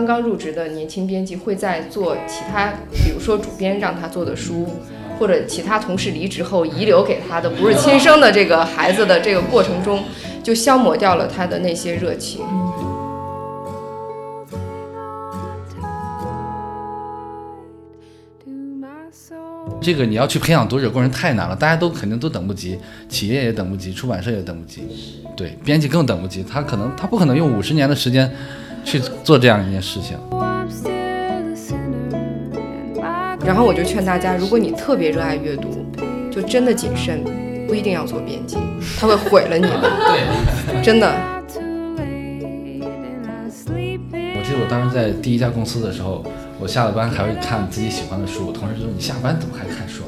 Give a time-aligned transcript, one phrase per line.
[0.00, 4.66] 刚刚入职的年轻编辑会在做其他，比如说主编让他做的书，
[5.18, 10.02] 或者其他同事离职后遗留给他的不是亲生的这个孩子的这个过程中，
[10.42, 12.40] 就消磨掉了他的那些热情。
[19.82, 24.82] 这个你要去培养读者过程太难了，大家都肯定都等不及，企业也等不及，出版社也等不及，
[25.36, 28.30] 对，编辑更等不及，他可能他不可能用五十年的时间
[28.84, 30.18] 去做这样一件事情。
[33.44, 35.86] 然后我就劝大家，如果你特别热爱阅读，
[36.30, 37.24] 就真的谨慎，
[37.66, 38.56] 不一定要做编辑，
[38.98, 39.80] 他会毁了你的。
[40.68, 41.12] 对，真的。
[44.12, 46.24] 我记得我当时在第一家公司的时候。
[46.62, 50.02] 我下了班还会看自己喜欢的书，同事说你下班怎么还看书？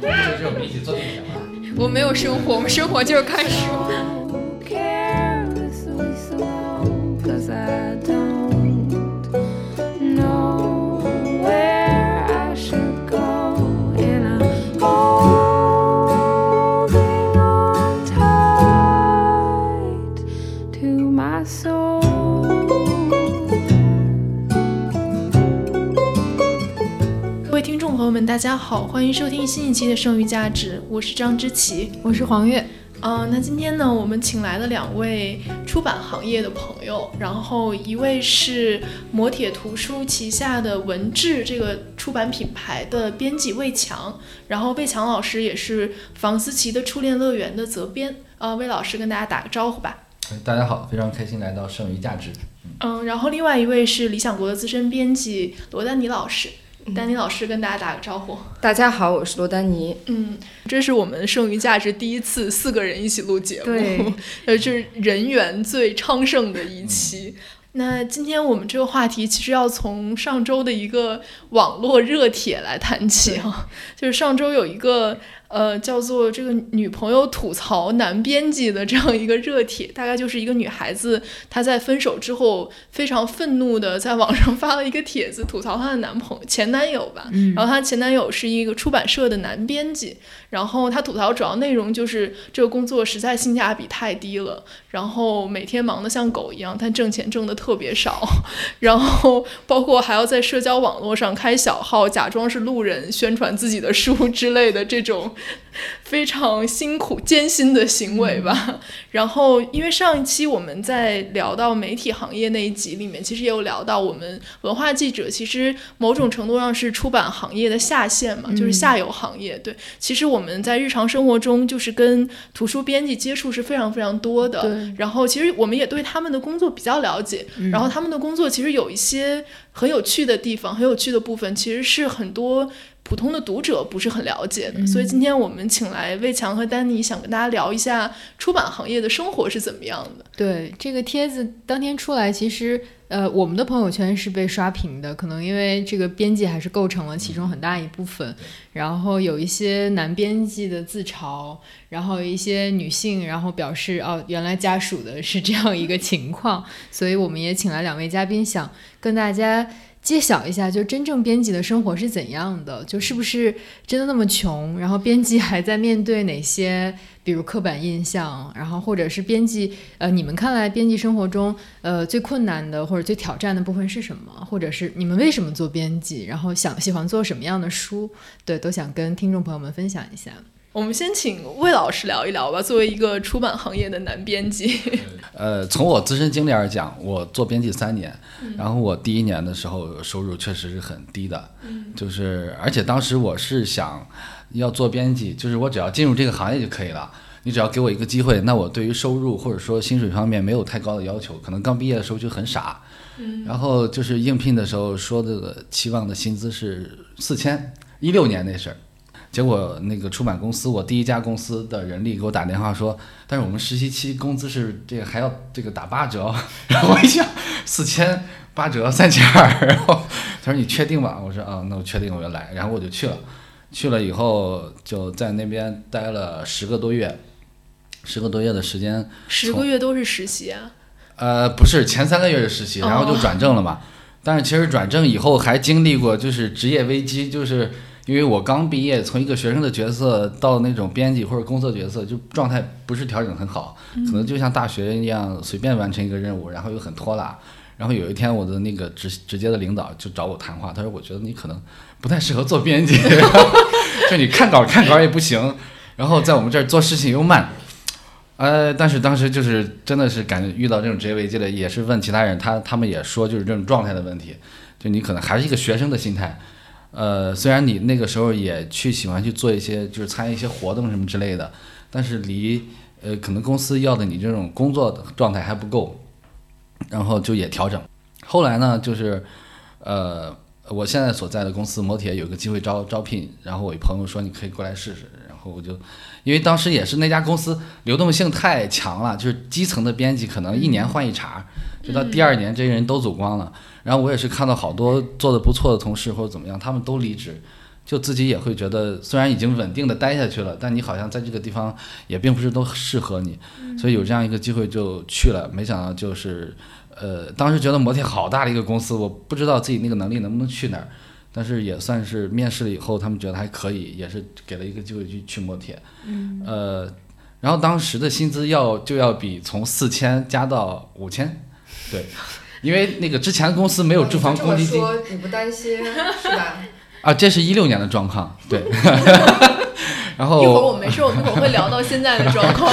[0.00, 0.06] 就
[0.38, 1.34] 是我们一起做电影嘛。
[1.76, 3.66] 我没有生活，我们生活就是看书。
[28.06, 32.64] 大家好，欢迎收听新一期的《剩余价值》，我是张之琪，我是黄月。
[33.00, 48.14] 嗯，那今天呢，我们请来了两位出版行业的朋友，然后一位是磨铁图书旗下的文志这个出版品牌的编辑魏强，然后魏强老师也是房思琪的初恋乐园的责编。
[48.38, 50.04] 呃，魏老师跟大家打个招呼吧。
[50.44, 52.30] 大家好，非常开心来到《剩余价值》。
[52.80, 56.48] 嗯，然后另外一位是理想国的资深编辑罗丹妮老师。
[56.94, 58.38] 丹尼老师跟大家打个招呼。
[58.60, 59.96] 大家好，我是罗丹妮。
[60.06, 60.38] 嗯，
[60.68, 64.12] 这是我们剩余价值第一次四个人一起录节目，
[64.46, 67.34] 呃，这，是人员最昌盛的一期。
[67.72, 71.20] 那今天我们这个话题其实要从上周的一个
[71.50, 75.18] 网络热帖来谈起啊，就是上周有一个。
[75.48, 87.30] 呃，叫做这个女朋友吐槽男编辑的这样一个热帖，大概就是一个女孩子她在分手之后非常愤怒的在网上发了一个帖子，吐槽她的男朋友前男友吧。
[87.54, 90.16] 然后她前男友是一个出版社的男编辑，
[90.50, 98.26] 然后她吐槽主要内容就是这个工作实在性价比太低了，然后每天忙得像狗一样，但挣钱挣得特别少，
[98.80, 105.32] 然后包括还要在社交网络上开小号，假装是路人宣传自己的书之类的这种。
[106.02, 108.80] 非常辛苦艰辛的行为吧。
[109.10, 119.58] 然后，因为上一期我们在聊到媒体行业那一集里面，其实也有聊到我们文化记者，其实某种程度上是出版行业的下线嘛，就是下游行业。
[119.58, 124.90] 对，其实我们在日常生活中就是跟图书编辑接触是非常非常多的。
[124.96, 127.44] 然后，其实我们也对他们的工作比较了解。
[127.72, 132.70] 然后，他们的工作其实有一些很有趣的地方，很有趣的部分，其实是很多。
[133.08, 140.24] 普通的读者不是很了解的，所以今天我们请来魏强和丹尼，想跟大家聊一下出版行业的生活是怎么样的。
[140.36, 148.34] 对这个帖子当天出来，其实呃，我们的朋友圈是被刷屏的，可能因为这个编辑还是构成了其中很大一部分。
[148.72, 151.56] 然后有一些男编辑的自嘲，
[151.88, 158.68] 然后一些女性，然后表示哦，原来家属的是这样一个情况，所以我们也请来两位嘉宾，想
[158.98, 159.64] 跟大家。
[160.06, 162.84] 揭晓一下，就真正编辑的生活是怎样的？
[162.84, 163.52] 就是不是
[163.84, 164.78] 真的那么穷？
[164.78, 168.52] 然后编辑还在面对哪些，比如刻板印象？
[168.54, 171.52] 然后或者是编辑，呃，你们看来编辑生活中，
[171.82, 174.30] 呃，最困难的或者最挑战的部分是什么？
[174.48, 176.24] 或者是你们为什么做编辑？
[176.26, 178.08] 然后想喜欢做什么样的书？
[178.44, 180.30] 对，都想跟听众朋友们分享一下。
[180.76, 182.60] 我们先请魏老师聊一聊吧。
[182.60, 184.78] 作为一个出版行业的男编辑，
[185.32, 188.14] 呃，从我自身经历而讲，我做编辑三年，
[188.58, 191.48] 然后我第一年的时候收入确实是很低的，
[191.94, 194.06] 就是而且当时我是想
[194.50, 197.10] 要做编辑，就是我只要进入这个行业就可以了，
[197.44, 202.82] 你只要给我一个机会，那我对于收入或者说薪水方面没有太高的要求，可能刚毕业的时候就很傻，
[203.46, 208.76] 然后就是应聘的时候说的期望的薪资是四千，一六年那事儿。
[209.36, 216.34] 结果那个出版公司，我第一家公司的人力给我打电话说，但是我们实习期工资是这个还要这个打八折，
[216.68, 217.22] 然后我一想
[217.66, 218.24] 四千
[218.54, 220.00] 八折三千二，然后
[220.42, 221.20] 他说你确定吧？
[221.22, 223.18] 我说啊，那我确定我就来，然后我就去了，
[223.70, 227.18] 去了以后就在那边待了十个多月，
[228.04, 230.70] 十个多月的时间，十个月都是实习啊？
[231.16, 233.80] 呃，不是前三个月是实习，然后就转正了嘛。
[234.24, 237.70] 但是其实转正以后还经历过就是职业危机，就是。
[238.06, 243.76] 因为我刚毕业，从一个学生的角色到那种编辑或者工作角色，就状态不是调整很好，
[244.06, 247.36] 可能就像大学一样随便完成一个任务，然后又很拖拉。
[247.76, 251.60] 然后有一天，我的那个直直接的领导就找我谈话，他说：“我觉得你可能
[252.00, 252.96] 不太适合做编辑，
[254.08, 255.54] 就你看稿看稿也不行，
[255.96, 257.50] 然后在我们这儿做事情又慢。”
[258.38, 264.36] 呃，但是当时就是真的是感觉遇到这种职业危机了，也是问其他人，他他们也说就是这种状态的问题，
[264.78, 266.38] 就你可能还是一个学生的心态。
[266.96, 271.52] 呃，虽然你那个时候也去喜欢去做一些，就是参与一些活动什么之类的，
[271.90, 272.62] 但是离
[273.02, 276.00] 呃可能公司要的你这种工作的状态还不够，
[276.88, 277.78] 然后就也调整。
[278.24, 279.22] 后来呢，就是
[279.80, 280.34] 呃
[280.70, 285.78] 我现在所在的公司摩铁有个机会招招聘，然后我一朋友说你可以过来试试，然后我就
[286.24, 291.44] 因为当时也是那家公司流动性太强了，就是基层的编辑可能一年换一茬，
[291.82, 293.52] 就到第二年这些人都走光了。
[293.86, 297.40] 然后我也是看到好多做的不错的同事或者怎么样，他们都离职，
[297.84, 301.72] 就自己也会觉得虽然已经稳定的待下去了，但你好像在这个地方
[302.08, 303.38] 也并不是都适合你，
[303.78, 305.48] 所以有这样一个机会就去了。
[305.54, 306.52] 没想到就是，
[306.96, 310.88] 呃，当时觉得摩铁好大的一个公司，我不知道自己那个能力能不能去哪儿，
[311.32, 315.80] 但是也算是面试了以后，他们觉得还可以，也是给了一个机会去去摩铁。
[316.04, 316.92] 嗯，呃，
[317.40, 321.40] 然后当时的薪资要就要比从四千加到五千，
[321.92, 322.04] 对。
[322.62, 326.56] 因为那个之前公司没有住房公积金，你不担心是吧？
[327.02, 328.64] 啊，这是一六年的状况， 对。
[330.16, 332.72] 然后一会儿我没事，我们会会聊到现在的状况。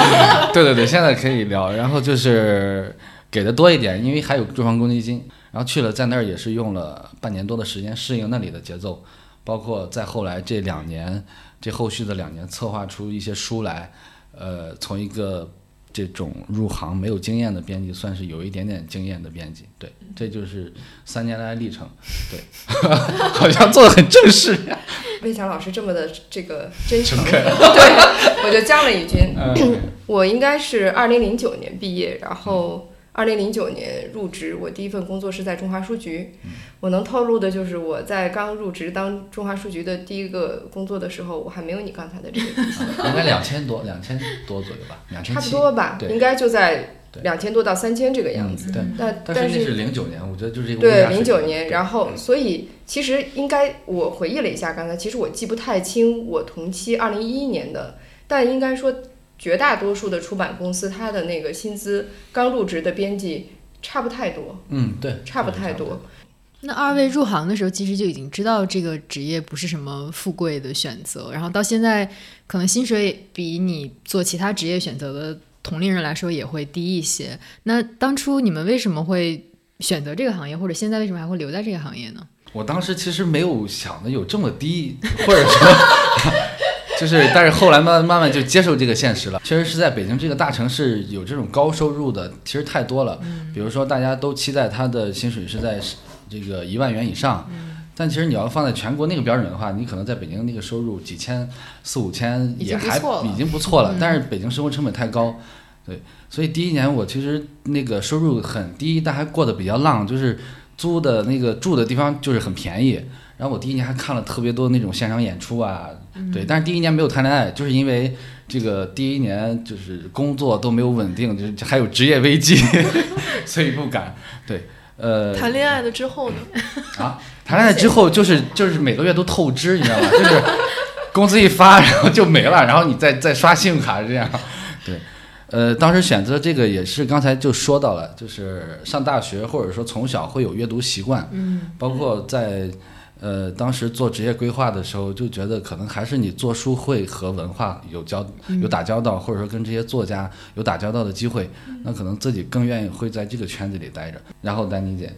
[0.53, 1.71] 对 对对，现在可以聊。
[1.74, 2.95] 然后就是
[3.30, 5.27] 给的多一点，因为还有住房公积金。
[5.51, 9.03] 然后去了，在那儿也是用了半年多的时间适应那里的节奏，
[9.44, 11.24] 包括在后来这两年，
[11.62, 13.91] 这后续的两年策划出一些书来，
[14.36, 15.50] 呃，从一个。
[15.94, 19.66] 这种入行没有经验的编辑，算是有一点点经验的编辑。
[19.78, 20.74] 对，这就是
[21.06, 21.88] 三年来历程。
[22.31, 22.40] 对，
[23.31, 24.57] 好像做的很正式。
[25.22, 27.40] 魏强老师这么的这个真诚， 对，
[28.44, 29.36] 我就加了一军。
[30.07, 32.89] 我应该是二零零九年毕业，然后。
[33.13, 36.31] 二零零九年入职，我第一份工作是在中华书局。
[36.80, 42.48] 我能透露的就是我在刚入职当中华书局的第一个工作的时候，我还没有你刚才的这个。
[43.07, 48.71] 应该两千多，两千多左右吧，两千差不多吧，应该就在两千多到三千这个样子。
[48.71, 50.81] 对，但但是那是零九年，我觉得就是这个。
[50.81, 57.95] 对，零九年，然后所以其实应该我回忆了一下，刚才其实我记不太清我同期二零一一年的，
[58.27, 58.92] 但应该说。
[59.44, 63.50] 绝大多数的出版公司，他的那个薪资刚入职的编辑
[63.81, 64.57] 差不太多。
[64.69, 66.01] 嗯，对，差不太多。
[66.62, 72.10] 那二位入行的时候，其实就已经知道这个职业不是什么富贵的选择，然后到现在
[72.48, 77.38] 可能薪水比你做其他职业选择的同龄人来说也会低一些。
[77.63, 79.46] 那当初你们为什么会
[79.81, 82.25] 选择这个行业，或者现在为什么还会留在这个行业呢？
[82.54, 84.96] 我当时其实没有想的有这么低，
[85.28, 85.68] 或者说。
[87.03, 89.41] 就是，但是后来慢慢慢就接受这个现实了。
[89.44, 93.19] 确实是在北京这个大城市有这种高收入的，其实太多了。
[93.53, 95.79] 比如说大家都期待他的薪水是在
[96.29, 97.50] 这个一万元以上，
[97.95, 101.48] 但其实你要放在全国那个标准的话，你可能在北京那个收入几千、
[101.83, 103.95] 四五千也还已经不错了。
[104.00, 105.36] 但是北京生活成本太高，
[105.86, 110.39] 对，所以第一年我其实那个收入很低，但还过得比较浪，就是
[110.77, 113.01] 租的那个住的地方就是很便宜。
[113.43, 115.89] 然后我第一年还看了特别多那种现场演出啊，
[116.31, 118.15] 对，但是第一年没有谈恋爱，就是因为
[118.47, 122.55] 这个第一年就是工作都没有稳定，就是还有职业危机，
[123.45, 124.15] 所以不敢。
[124.47, 126.38] 对，呃，谈恋爱了之后呢？
[127.03, 130.09] 啊，谈恋爱之后就是就是每个月都透支，你知道吗？
[130.09, 130.41] 就是
[131.12, 134.29] 工资一发，然后就没了，然后你再再刷信用卡这样。
[134.85, 134.97] 对，
[135.47, 142.69] 呃，当时选择这个也是刚才就说到了，就是上大学或者说从小会有阅读习惯，嗯，包括在。
[143.24, 148.27] 呃，当时做职业规划的时候，就觉得可能还是你做书会和文化有交
[148.62, 151.50] 有打交道，或者说跟这些作家有打交道的机会，
[151.86, 154.22] 那可能自己更愿意会在这个圈子里待着。
[154.42, 155.10] 然后丹妮姐，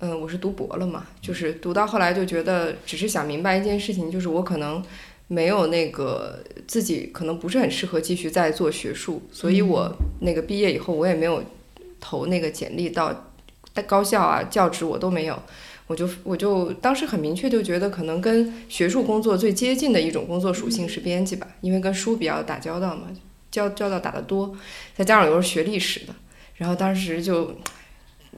[0.00, 4.84] 嗯，我是读博了嘛，就是读到后来就觉得，只是想明白一件事情，就是我可能
[5.26, 11.42] 没有那个自己可能不是很适合继续再做学术，所以我那个毕业以后我也没有
[11.98, 13.24] 投那个简历到
[13.86, 15.42] 高校啊教职我都没有。
[15.86, 23.04] 我就我就当时很明确就觉得，可能跟学术工作最接近的一种工作属性是编辑吧，因为跟书比较打交道嘛，
[23.52, 24.52] 交交道打得多，
[24.96, 26.14] 再加上我又是学历史的，
[26.56, 27.56] 然后当时就，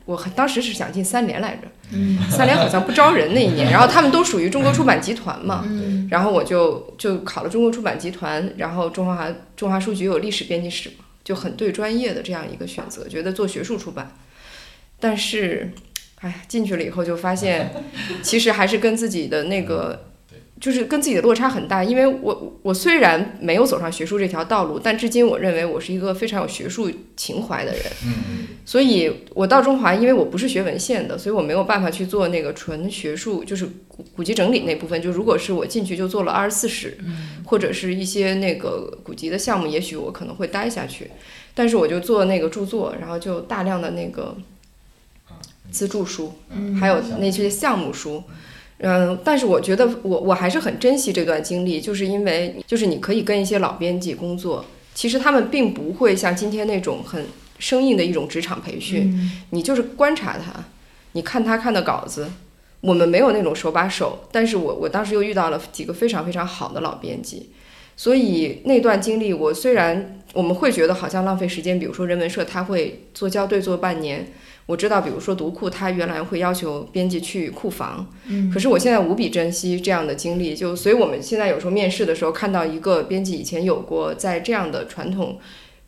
[0.04, 1.62] 我当时是想进三联来着，
[2.28, 5.64] 三联好像不招人那一年，然后他们都属于中国出版集团嘛，
[6.10, 9.26] 然后我就就考了中国出版集团，然后中华
[9.56, 14.14] 中华书局有历史编辑室嘛，就很对专业的这样一个选择，觉得做学术出版，
[15.00, 15.72] 但是。
[16.20, 17.70] 哎，进去了以后就发现，
[18.22, 20.06] 其实还是跟自己的那个
[20.60, 27.82] 就是跟自己的落差很大，因为我我虽然没有走上学术这条道路，但至今我认为我是一个非常有学术情怀的人。
[28.04, 35.00] 嗯所以我到中华，因为我不是学文献的，所以我没有办法去做那个纯学术，就是古古籍整理那部分。
[35.00, 36.98] 就如果是我进去就做了二十四史，
[37.46, 41.10] 或者是一些那个古籍的项目，也许我可能会待下去。
[41.54, 44.36] 但是我就做那个著作，然后就大量的那个
[45.70, 46.32] 自助书，
[46.78, 48.22] 还有那些项目书。
[48.80, 57.26] 嗯，但是我觉得我我还是很珍惜这段经历，就是因为就是你可以跟一些老编辑工作，其实他们并不会像今天那种很
[57.58, 60.64] 生硬的一种职场培训，你就是观察他，
[61.10, 62.30] 你看他看的稿子，
[62.80, 67.50] 我们没有那种手把手，但是我我当时又遇到了几个非常非常好的老编辑，
[67.96, 74.28] 所以那段经历我虽然我们会觉得好像浪费时间，比如说人文社他会做校对做半年。
[74.68, 85.38] 我知道，比如说读库，他原来会要求编辑去库房，嗯，可是我现在无比珍惜这样的经历，就所以我们现在有时候面试的时候，看到一个编辑以前有过在这样的传统，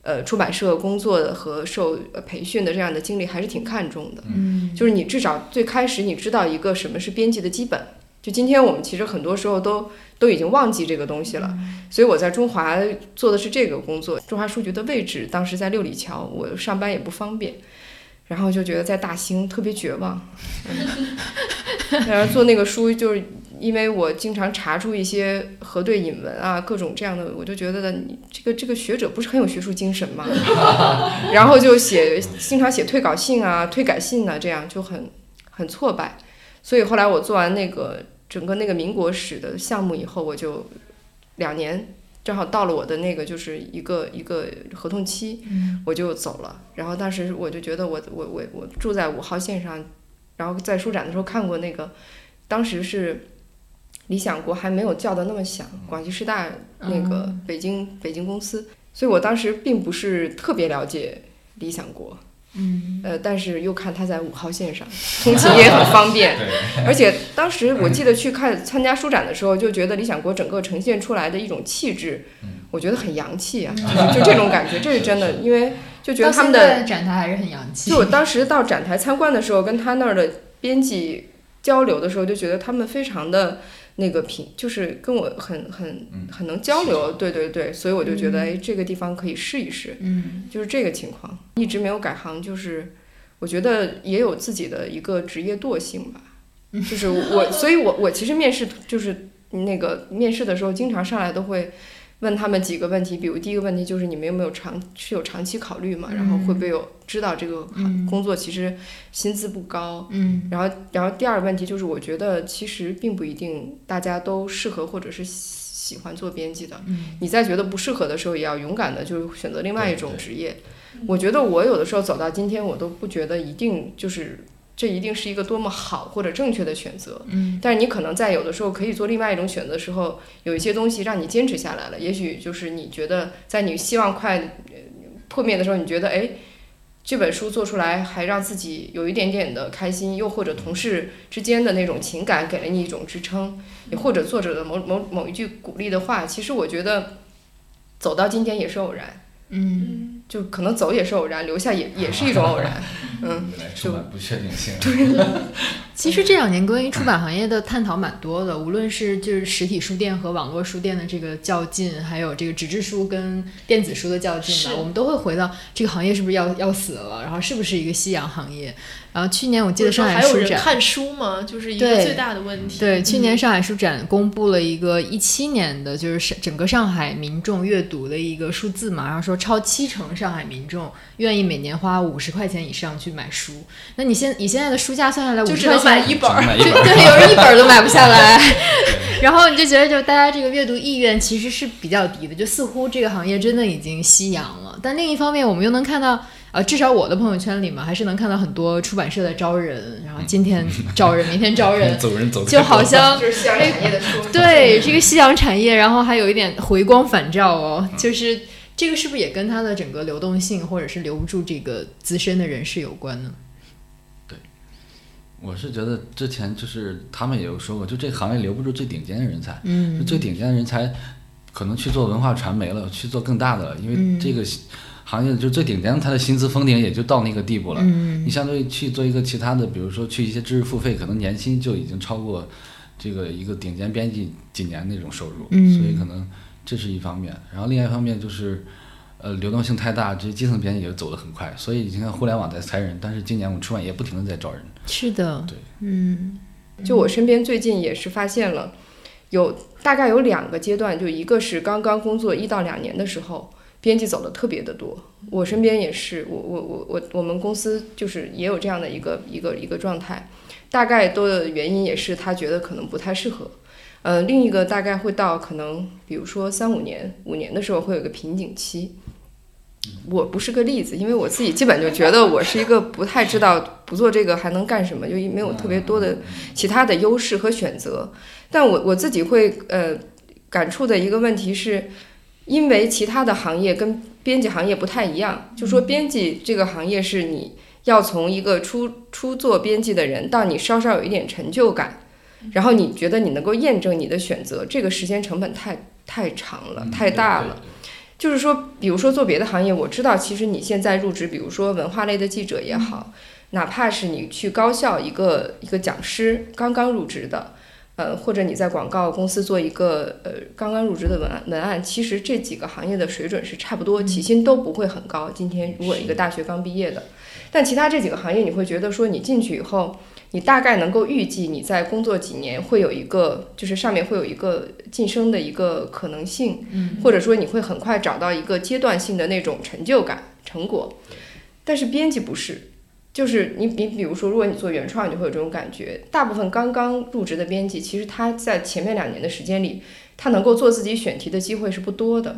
[0.01, 7.79] 呃，出版社工作的和受呃培训的这样的经历，还是挺看重的，嗯，就是你至少最开始你知道一个什么是编辑的基本，
[8.23, 11.55] 就今天我们其实很多时候都都已经忘记这个东西了，
[11.91, 12.79] 所以我在中华
[13.15, 17.57] 做的是这个工作，中华书局的位置当时在六里桥，我上班也不方便。
[18.31, 20.21] 然后就觉得在大兴特别绝望，
[22.07, 23.25] 然后做那个书，就是
[23.59, 30.29] 因为我经常查出一些核对引文啊，各种这样的，我就觉得你这个这个学者不是很有学术精神吗？
[31.35, 35.11] 然后就写，经常写退稿信啊、退改信啊，这样就很
[35.51, 36.17] 很挫败。
[36.63, 40.71] 所以后来我做完那个整个那个民国史的项目以后，我就
[41.35, 41.95] 两年。
[42.31, 45.43] 正好到了我的那个就是一个一个合同期，
[45.85, 46.63] 我就走了。
[46.77, 49.85] 然后当时我就觉得我我我我住在五号线上，
[50.37, 51.91] 然后在书展的时候看过那个，
[52.47, 53.27] 当时是
[54.07, 61.23] 理想国还没有叫的那么响，广西师大那个北京北京公司，所以我当时并不是特别了解
[61.57, 62.17] 理想国。
[62.55, 64.87] 嗯，呃，但是又看他在五号线上，
[65.23, 66.37] 通勤也很方便，
[66.85, 72.27] 而且当时我记得去看参加书展的时候，就觉得理想国整个呈现出来的一种气质，
[72.73, 73.75] 我觉得很洋气啊，
[74.13, 77.91] 就就这种感觉， 这是真的，因为就觉得他们的展台还是很洋气。
[77.91, 80.29] 就我当时到展台参观的时候，跟他那儿的
[80.61, 81.29] 编辑
[81.63, 83.61] 交流的时候，就觉得他们非常的。
[83.97, 92.95] 那个品就是跟我很很很能交流，对对对，所以我就觉得哎，这个地方可以试一试，嗯，就是这个情况，一直没有改行，就是
[93.39, 96.21] 我觉得也有自己的一个职业惰性吧，
[96.73, 101.73] 就是我，所以我我其实面试就是那个面试的时候，经常上来都会
[102.21, 107.67] 问他们几个问题，比如第一个问题就是你们有没有长是有长期考虑嘛，然后会不会有知道这个
[108.09, 108.77] 工作其实
[109.11, 120.57] 薪资不高，嗯，然后然后第二个问题就是我觉得其实并不一定大家都适合或者是喜欢做编辑的，嗯，你在觉得不适合的时候也要勇敢的就是选择另外一种职业。
[121.07, 124.45] 我觉得我有的时候走到今天，我都不觉得一定就是
[124.81, 127.21] 这一定是一个多么好或者正确的选择。
[127.27, 132.01] 嗯，但是你可能在有的时候可以做另外一种选择的时候，有一些东西让你坚持下来了。
[132.01, 134.57] 也许就是你觉得在你希望快
[135.29, 136.31] 破灭的时候，你觉得哎，
[137.05, 143.61] 这本书做出来还让自己有一点点的开心，又或者同事之间的那种情感给了你一种支撑，
[143.91, 147.19] 也或者作者的某某某一句鼓励的话，其实我觉得
[147.99, 149.21] 走到今天也是偶然。
[149.51, 152.81] 嗯，就可能走也是偶然，留下也 也是一种偶然，
[153.21, 154.73] 嗯，就不确定性。
[154.81, 155.27] 对
[155.93, 168.75] 其实这两年关于出版行业的探讨蛮多的，无论是就是实体书店和网络书店的这个较劲，还有这个纸质书跟电子书的较劲吧，我们都会回到这个行业是不是要要死了，然后是不是一个夕阳行业。
[169.13, 171.43] 然后去年我记得上海书展看书吗？
[171.43, 172.79] 就是一个最大的问题。
[172.79, 183.53] 对，去年上海书展公布了一个一七年的，就是整个上海民众阅读的一个数字嘛，然后说超七成上海民众愿意每年花五十块钱以上去买书。
[183.97, 188.41] 那你现你现在的书价算下来，五十块钱买一本， 对对，有人一本都买不下来。
[189.21, 194.79] 然后你就觉得，就大家这个阅读意愿其实是比较低的，就似乎这个行业真的已经夕阳了。
[194.81, 196.25] 但另一方面，我们又能看到。
[196.53, 200.67] 呃，至少我的朋友圈里嘛，还是能看到很多出版社在招人，然后今天
[200.97, 204.19] 招人，明天招人， 走人走，就好像 就是夕阳产业的书。
[204.33, 208.41] 对，这个夕阳产业，然后还有一点回光返照哦，就是
[208.77, 213.33] 这个是不是也跟它的整个流动性，或者是留不住这个资深的人士有关呢？
[214.27, 214.37] 对，
[215.41, 220.93] 我是觉得之前就是他们也有说过，就这个行业留不住最顶尖的人才，嗯，最顶尖的人才
[221.53, 224.45] 可能去做文化传媒了，去做更大的了，因为这个。
[225.11, 227.81] 行业就最顶尖，他的薪资封顶也就到那个地步了。
[227.83, 232.49] 嗯，你相对于去做一个其他的，比如说去一些知识付费，可能年薪就已经超过
[232.97, 236.25] 这个一个顶尖编辑几年那种收入，嗯所以可能
[236.65, 237.37] 这是一方面。
[237.53, 238.65] 然后另外一方面就是，
[239.19, 244.63] 呃，流动性太大，这些基层编辑也走得很快，所以你看互联网在裁人，但是今年我们出版也不停的在招人。
[244.87, 246.39] 是的，对，嗯
[246.85, 248.73] 就我身边最近也是发现了，
[249.31, 253.51] 有大概有两个阶段，就一个是刚刚工作一到两年的时候，
[253.81, 254.99] 编辑走的特别的多。
[255.31, 260.29] 我身边也是，我我我我我们公司就是也有这样的一个一个一个状态，
[260.71, 263.51] 大概多的原因也是他觉得可能不太适合。
[264.03, 268.97] 呃，另一个大概会到可能比如说三五年、五年的时候会有一个瓶颈期。
[270.11, 276.19] 我不是个例子，因为我自己基本就觉得我是一个不太知道不做这个还能干什么，就没有特别多的
[276.55, 278.13] 其他的优势和选择。
[278.51, 279.97] 但我我自己会呃
[280.51, 281.91] 感触的一个问题是，
[282.47, 292.01] 因为其他的行业跟编辑行业不太一样，就说编辑这个行业是你要从一个初初做编辑的人到你稍稍有一点成就感，
[292.53, 297.63] 然后你觉得你能够验证你的选择，这个时间成本太太长了，太大了。
[298.19, 303.13] 就是说，比如说做别的行业，我知道其实你现在入职，比如说文化类的记者也好，
[303.53, 307.55] 哪怕是你去高校一个一个讲师刚刚入职的，
[307.97, 315.31] 呃，或者你在广告公司做一个呃刚刚入职的文案文案，其实这几个行业的水准是差不多，起薪都不会很高。
[315.31, 317.03] 今天如果一个大学刚毕业的，
[317.51, 319.97] 但其他这几个行业，你会觉得说你进去以后。
[320.33, 331.01] 你大概能够预计你在工作几年会有一个，就是上面会有一个晋升的一个可能性，嗯或者说你会很快找到一个阶段性的那种成就感成果。
[331.65, 332.70] 但是编辑不是，
[333.13, 336.01] 就是你你比如说，如果你做原创，你就会有这种感觉。
[336.11, 339.83] 大部分刚刚入职的编辑，其实他在前面两年的时间里，
[340.17, 342.37] 他能够做自己选题的机会是不多的。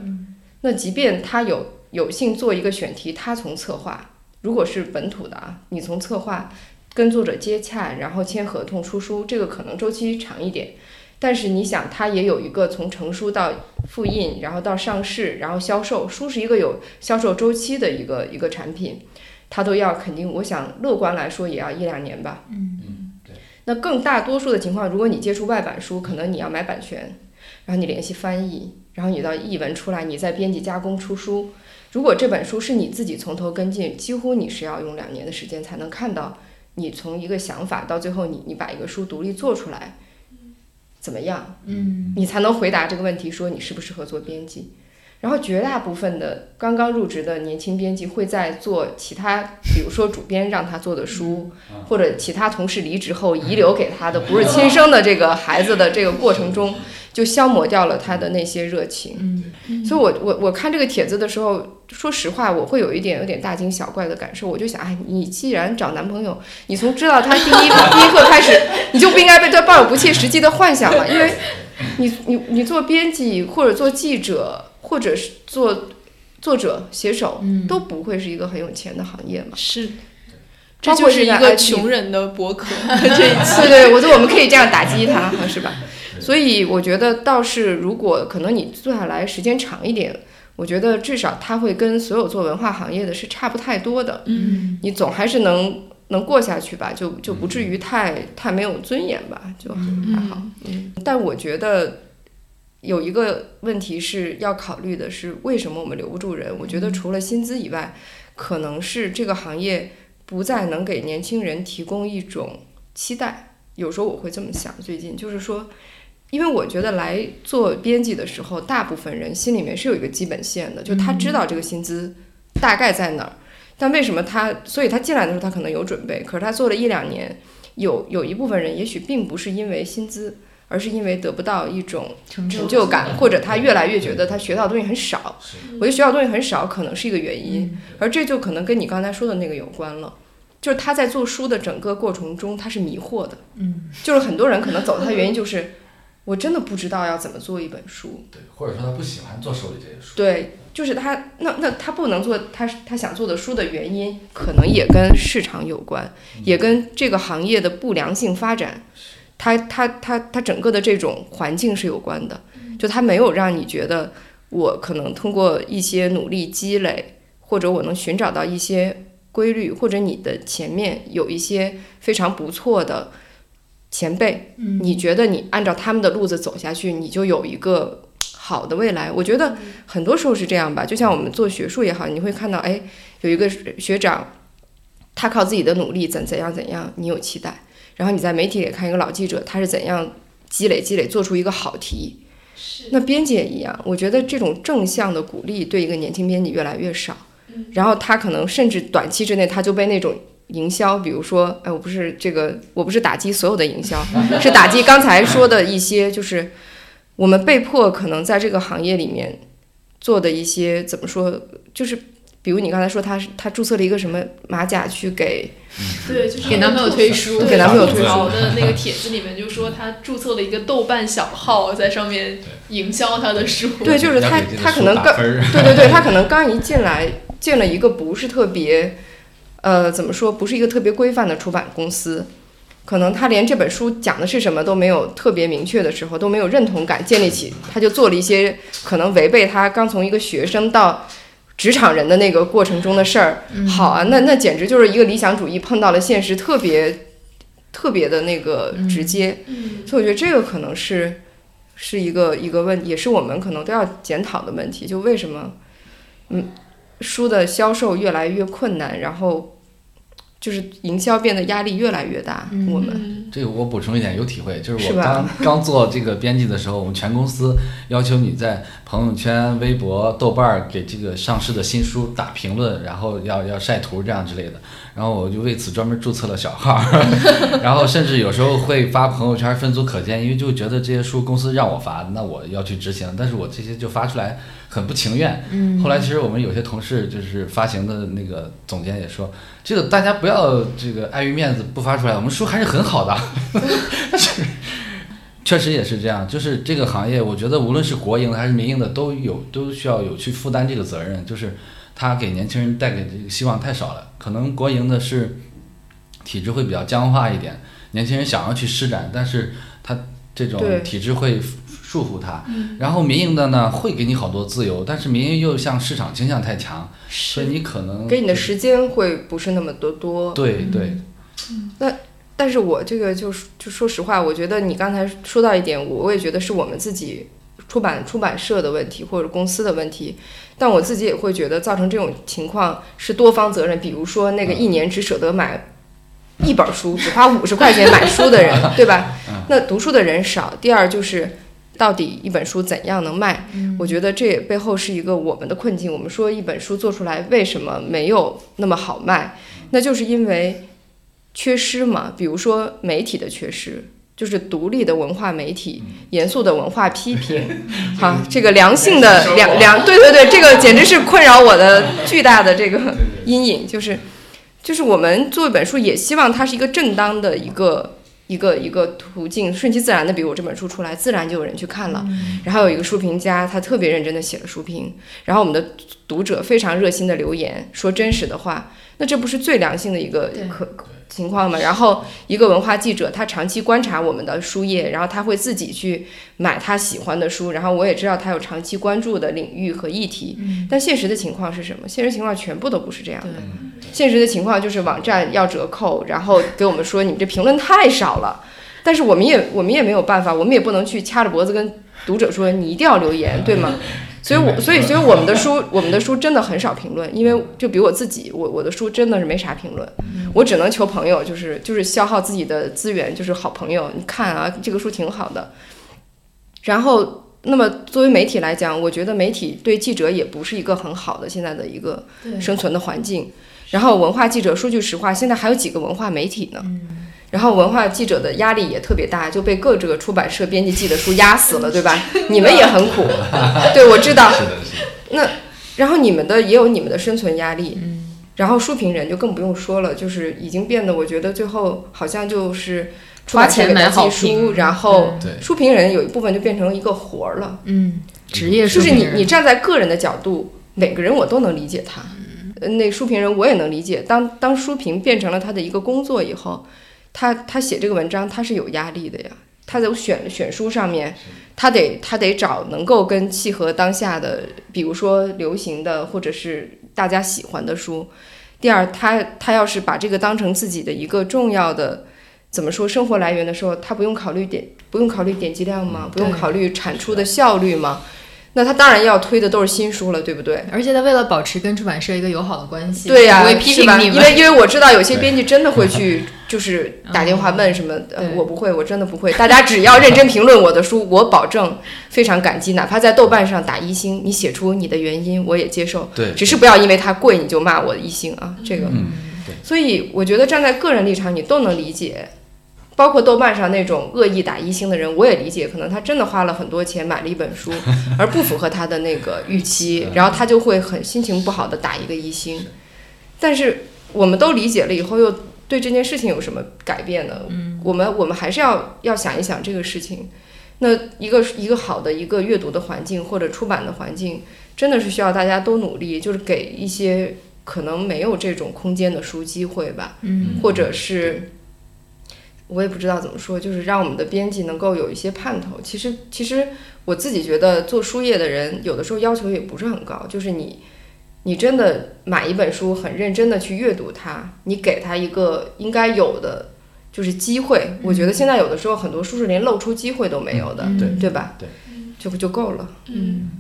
[0.63, 6.53] 那即便他有有幸做一个选题，他从策划，如果是本土的啊，你从策划。
[6.95, 10.73] 跟作者接洽，然后签合同出书，这个可能周期长一点。
[11.19, 13.51] 但是你想，它也有一个从成书到
[13.89, 16.07] 复印，然后到上市，然后销售。
[16.07, 19.01] 书是一个有销售周期的一个一个产品，
[19.55, 22.45] 它都要肯定，我想乐观来说也要一两年吧。
[22.49, 23.35] 嗯，对。
[23.67, 27.19] 那更大多数的情况，如果你接触外版书，可能你要买版权，
[27.67, 31.51] 然后你联系翻译，然后你到译文出来，你再编辑加工出书。
[31.93, 36.39] 如果这本书是你自己从头跟进，几乎你是要用两年的时间才能看到。
[36.77, 39.99] 你从一个想法到最后你，你你把一个书独立做出来，
[40.99, 41.57] 怎么样？
[41.67, 44.73] 嗯，你才能回答这个问题，说你适不适合做编辑。
[45.23, 51.53] 然后绝大部分的刚刚入职的年轻编辑会在做其他，比如说主编让他做的书，
[51.89, 56.75] 或者其他同事离职后遗留给他的不是亲生的这个孩子的这个过程中，
[57.13, 59.17] 就消磨掉了他的那些热情。
[59.69, 64.49] 嗯，所以我我我看这个帖子的时候，说实话，我会有一点有点大惊小怪的感受。
[64.49, 71.33] 我就想，哎，你既然找男朋友，你从知道他第一第一刻开始，你就不应该对他抱有不切实际的幻想嘛，因为
[71.99, 74.65] 你你你做编辑或者做记者。
[74.93, 75.89] 或者是做
[76.43, 79.53] 作者、写手，嗯都不会是一个很有钱的行业嘛？
[79.57, 79.89] 是，
[80.83, 82.67] 这就是一个穷人的博客。
[82.89, 85.73] 这一期对对， 我觉得我们可以这样打击他，是吧？
[86.21, 90.15] 所以我觉得倒是，如果可能你做下来时间长一点，
[90.57, 94.25] 我觉得至少他会跟所有做文化行业的是差不太多的。
[94.27, 100.43] 嗯，你总还是能能过下去吧，就就不至于太太没有尊严吧，就还好。
[100.67, 102.03] 嗯，但我觉得。
[102.83, 106.53] 有一个问题是要考虑的是，为什么我们留不住人？
[106.59, 107.95] 我觉得除了薪资以外，
[108.35, 109.93] 可能是这个行业
[110.27, 112.59] 不再能给年轻人提供一种
[112.93, 113.55] 期待。
[113.77, 115.71] 有时候我会这么想，最近就是说，
[116.31, 122.13] 因为我觉得来做编辑的时候，大部分人心里面是有一个基本线的，就他知道这个薪资
[122.61, 123.33] 大概在哪儿。
[123.79, 124.53] 但为什么他？
[124.65, 127.39] 所以他进来的时候他可能有准备，可是他做了一两年，
[127.77, 130.39] 有有一部分人也许并不是因为薪资。
[130.73, 135.39] 而是因为得不到一种成就感，或者他越来越觉得他学到的东西很少。
[135.75, 140.15] 我觉得学到东西很少，可能是一个原因，而这就可能跟你刚才说的那个有关了。
[140.63, 143.37] 就是他在做书的整个过程中，他是迷惑的。
[143.57, 145.75] 嗯，就是很多人可能走他的原因就是，
[146.25, 148.25] 我真的不知道要怎么做一本书。
[148.31, 150.15] 对，或者说他不喜欢做手里这些书。
[150.15, 158.85] 对，就是他那那他不能做他他想做的书的原因，可能也跟市场有关，也跟这个行业的不良性发展。
[159.43, 162.41] 它它它它整个的这种环境是有关的，
[162.79, 164.13] 就它没有让你觉得
[164.51, 173.11] 我可能通过一些努力积累，或者我能寻找到一些规律，或者你的前面有一些非常不错的
[173.91, 178.05] 前辈，你觉得你按照他们的路子走下去，你就有一个
[178.37, 179.11] 好的未来。
[179.11, 182.81] 我觉得很多时候是这样吧，就像我们做学术也好，你会看到，哎，
[183.23, 184.25] 有一个学长，
[185.17, 187.65] 他靠自己的努力怎怎样怎样，你有期待。
[187.97, 190.13] 然后你在媒体里看一个老记者，他是怎样
[190.49, 192.19] 积累积累，做出一个好题。
[192.91, 197.17] 那编辑也一样，我觉得这种正向的鼓励对一个年轻编辑越来越少，
[197.73, 200.15] 然后他可能甚至短期之内他就被那种
[200.49, 204.05] 营销，比如说，哎，我不是这个，我不是打击所有的营销，
[204.41, 206.53] 是打击刚才说的一些，就是
[207.17, 209.41] 我们被迫可能在这个行业里面
[210.01, 211.41] 做的一些怎么说，
[211.73, 211.99] 就是
[212.43, 215.51] 比如你刚才说他是他注册了一个什么马甲去给。
[216.07, 223.71] 对，就是给男朋友推书给男朋友推书的那个帖子里面就说他注册了一个豆瓣小号，在上面营销他的书。
[223.83, 228.99] 对，就是他他可能刚对对对，他可能刚一进来进了一个不是特别，
[229.63, 232.27] 呃，怎么说，不是一个特别规范的出版公司，
[232.85, 241.09] 可能他连这本书讲的是什么都没有特别明确的时候，都没有认同感建立起，他就做了一些可能违背他刚从一个学生到
[241.63, 243.45] 职场人的那个过程中的事儿。
[243.69, 247.07] 好啊，那那简直就是一个理想主义碰到了现实，特别
[247.71, 249.45] 特别的那个直接。
[249.47, 251.21] 嗯，所以我觉得这个可能是
[251.77, 255.53] 是一个一个问，也是我们可能都要检讨的问题，就为什么，
[256.31, 256.49] 嗯，
[257.01, 259.62] 书的销售越来越困难，然后
[260.43, 267.57] 就是营销变得压力越来越大，我们嗯这个我补充一点有体会，就是我刚 刚做这个编辑的时候，我们全公司
[267.89, 274.55] 要求你在朋友圈、微博、豆瓣儿给这个上市的新书打评论，然后要要晒图这样之类的。
[274.97, 284.41] 然后我就为此专门注册了小号儿， 然后甚至有时候会发朋友圈分组可见，因为就觉得这些书公司让我发，那我要去执行，但是我这些就发出来
[284.73, 285.45] 很不情愿。
[285.51, 289.31] 嗯后来其实我们有些同事就是发行的那个总监也说，
[289.63, 293.15] 这个大家不要这个碍于面子不发出来，我们书还是很好的。
[294.17, 294.43] 是
[295.45, 301.55] 确实也是这样，就是这个行业，我觉得无论是国营的还是民营的，都有都需要有去负担这个责任，就是
[301.95, 304.13] 他给年轻人带给这个希望太少了。
[304.17, 305.37] 可能国营的是
[306.25, 309.99] 体制会比较僵化一点，年轻人想要去施展，但是他
[310.35, 311.39] 这种体制会
[311.93, 312.43] 束缚他。
[312.79, 320.33] 然后民营的呢，会给你好多自由，但是民营又像市场倾向太强，所以你可能给你的时间会不是那么多多。
[320.33, 320.97] 对对，
[321.81, 321.93] 那
[322.35, 327.29] 但是我这个就是就说实话，我觉得你刚才说到一点，我我也觉得是我们自己
[327.69, 330.17] 出版出版社的问题或者公司的问题，
[330.57, 333.79] 但我自己也会觉得造成这种情况是多方责任。
[333.79, 335.63] 比如说那个一年只舍得买
[336.43, 339.13] 一本书，只花五十块钱买书的人， 对吧？
[339.51, 340.55] 那读书的人少。
[340.59, 341.39] 第二就是。
[341.79, 343.49] 到底一本书怎样能卖？
[343.79, 345.93] 我觉得这也背后是一个我们的困境。
[345.93, 349.39] 我们说一本书做出来为什么没有那么好卖？
[349.71, 350.69] 那就是因为
[351.33, 357.43] 缺失嘛，比如说媒体的缺失，就是独立的文化媒体、严肃的文化批评，
[357.99, 363.99] 啊，这个良性的良良，对对对，这个简直是困扰我的巨大的这个阴影，就是
[364.63, 367.97] 就是我们做一本书，也希望它是一个正当的一个。
[368.33, 372.05] 一个一个途径，顺其自然的，比如我这本书出来，自然就有人去看了。
[372.45, 375.73] 然后有一个书评家，他特别认真的写了书评，然后我们的
[376.09, 380.67] 读者非常热心的留言，说真实的话，那这不是最良性的一个可
[381.09, 381.59] 情况吗？
[381.59, 386.07] 然后一个文化记者，他长期观察我们的书页，然后他会自己去
[386.39, 390.39] 买他喜欢的书，然后我也知道他有长期关注的领域和议题。
[390.71, 391.87] 但现实的情况是什么？
[391.87, 393.43] 现实情况全部都不是这样的。
[393.93, 398.43] 现实的情况就是网站要折扣，然后给我们说你们这评论太少了，
[398.83, 401.75] 但是我们也我们也没有办法，我们也不能去掐着脖子跟
[402.07, 403.75] 读者说你一定要留言，对吗？
[404.25, 409.89] 所以我所以所以我们的书我们的书真的很少评论，因为就比我自己，我我的书真的是没啥评论，
[410.33, 415.51] 我只能求朋友，就是就是消耗自己的资源，就是好朋友，你看啊，这个书挺好的。
[416.63, 422.05] 然后，那么作为媒体来讲，我觉得媒体对记者也不是一个很好的现在的一个
[422.41, 423.33] 生存的环境。
[423.73, 426.65] 然后文化记者，说句实话，现在还有几个文化媒体呢？
[427.31, 431.99] 然后文化记者的压力也特别大，就被各这个出版社编辑寄的书压死了，对吧？
[432.29, 433.03] 你们也很苦，
[433.75, 434.31] 对我知道。
[434.31, 434.87] 是的，是的。
[435.13, 435.29] 那
[435.77, 437.79] 然后你们的也有你们的生存压力，
[438.37, 442.93] 然后书评人就更不用说了，就是已经变得，我觉得最后好像就是
[443.31, 447.61] 花钱买好书，评然后书评人有一部分就变成了一个活儿了。
[447.65, 452.07] 嗯，职业就是你你站在个人的角度，每个人我都能理解他，呃
[452.69, 454.03] 那书评人我也能理解。
[454.03, 456.67] 当当书评变成了他的一个工作以后，
[457.13, 459.31] 他他写这个文章他是有压力的呀。
[459.65, 461.15] 他在选选书上面，
[461.57, 468.09] 他得他得找能够跟契合当下的，比如说流行的或者是大家喜欢的书。
[468.61, 472.05] 第二，他他要是把这个当成自己的一个重要的
[472.51, 476.11] 怎么说生活来源的时候，他不用考虑点不用考虑点击量吗？
[476.13, 478.03] 不用考虑产出的效率吗？
[478.55, 480.63] 那他当然要推的都是新书了，对不对？
[480.71, 484.17] 而且他为了保持跟出版社一个友好的关系，对呀、不会批是吧评你们。
[484.17, 489.33] 因为因为我知道有些编辑真的会去，就是打电话问什么，呃，我不会，我真的不会。
[489.33, 491.79] 大家只要认真评论我的书，我保证
[492.11, 496.11] 非常感激，哪怕在豆瓣上打一星，你写出你的原因，我也接受。
[496.15, 498.85] 对，只是不要因为它贵你就骂我一星啊，这个。
[498.91, 499.13] 嗯，
[499.47, 499.55] 对。
[499.63, 502.29] 所以我觉得站在个人立场，你都能理解。
[503.03, 507.73] 包括豆瓣上那种恶意打一星的人，我也理解，可能他真的花了很多钱买了一本书，
[508.17, 512.65] 而不符合他的那个预期，然后他就会很心情不好的打一个一星。
[513.41, 515.35] 但是我们都理解了以后，又
[515.67, 517.41] 对这件事情有什么改变呢？
[517.49, 520.29] 嗯，我们我们还是要要想一想这个事情。
[520.79, 524.43] 那一个一个好的一个阅读的环境或者出版的环境，
[524.77, 527.35] 真的是需要大家都努力，就是给一些
[527.65, 531.51] 可能没有这种空间的书机会吧，嗯，或者是。
[532.73, 535.79] 我也不知道怎么说，就是让我们的编辑能够有一些盼头。
[535.83, 536.69] 其实，其实
[537.05, 540.79] 我自己觉得做书业的人，有的时候要求也不是很高，就是你，
[541.43, 546.71] 你真的买一本书，很认真的去阅读它，你给他一个应该有的，
[547.13, 547.99] 就是机会。
[548.03, 551.55] 我觉得现在有的时候很多书是连露出机会都没有的，嗯对对吧？
[551.59, 551.69] 对，
[552.19, 552.89] 就就够了。
[553.09, 553.51] 嗯，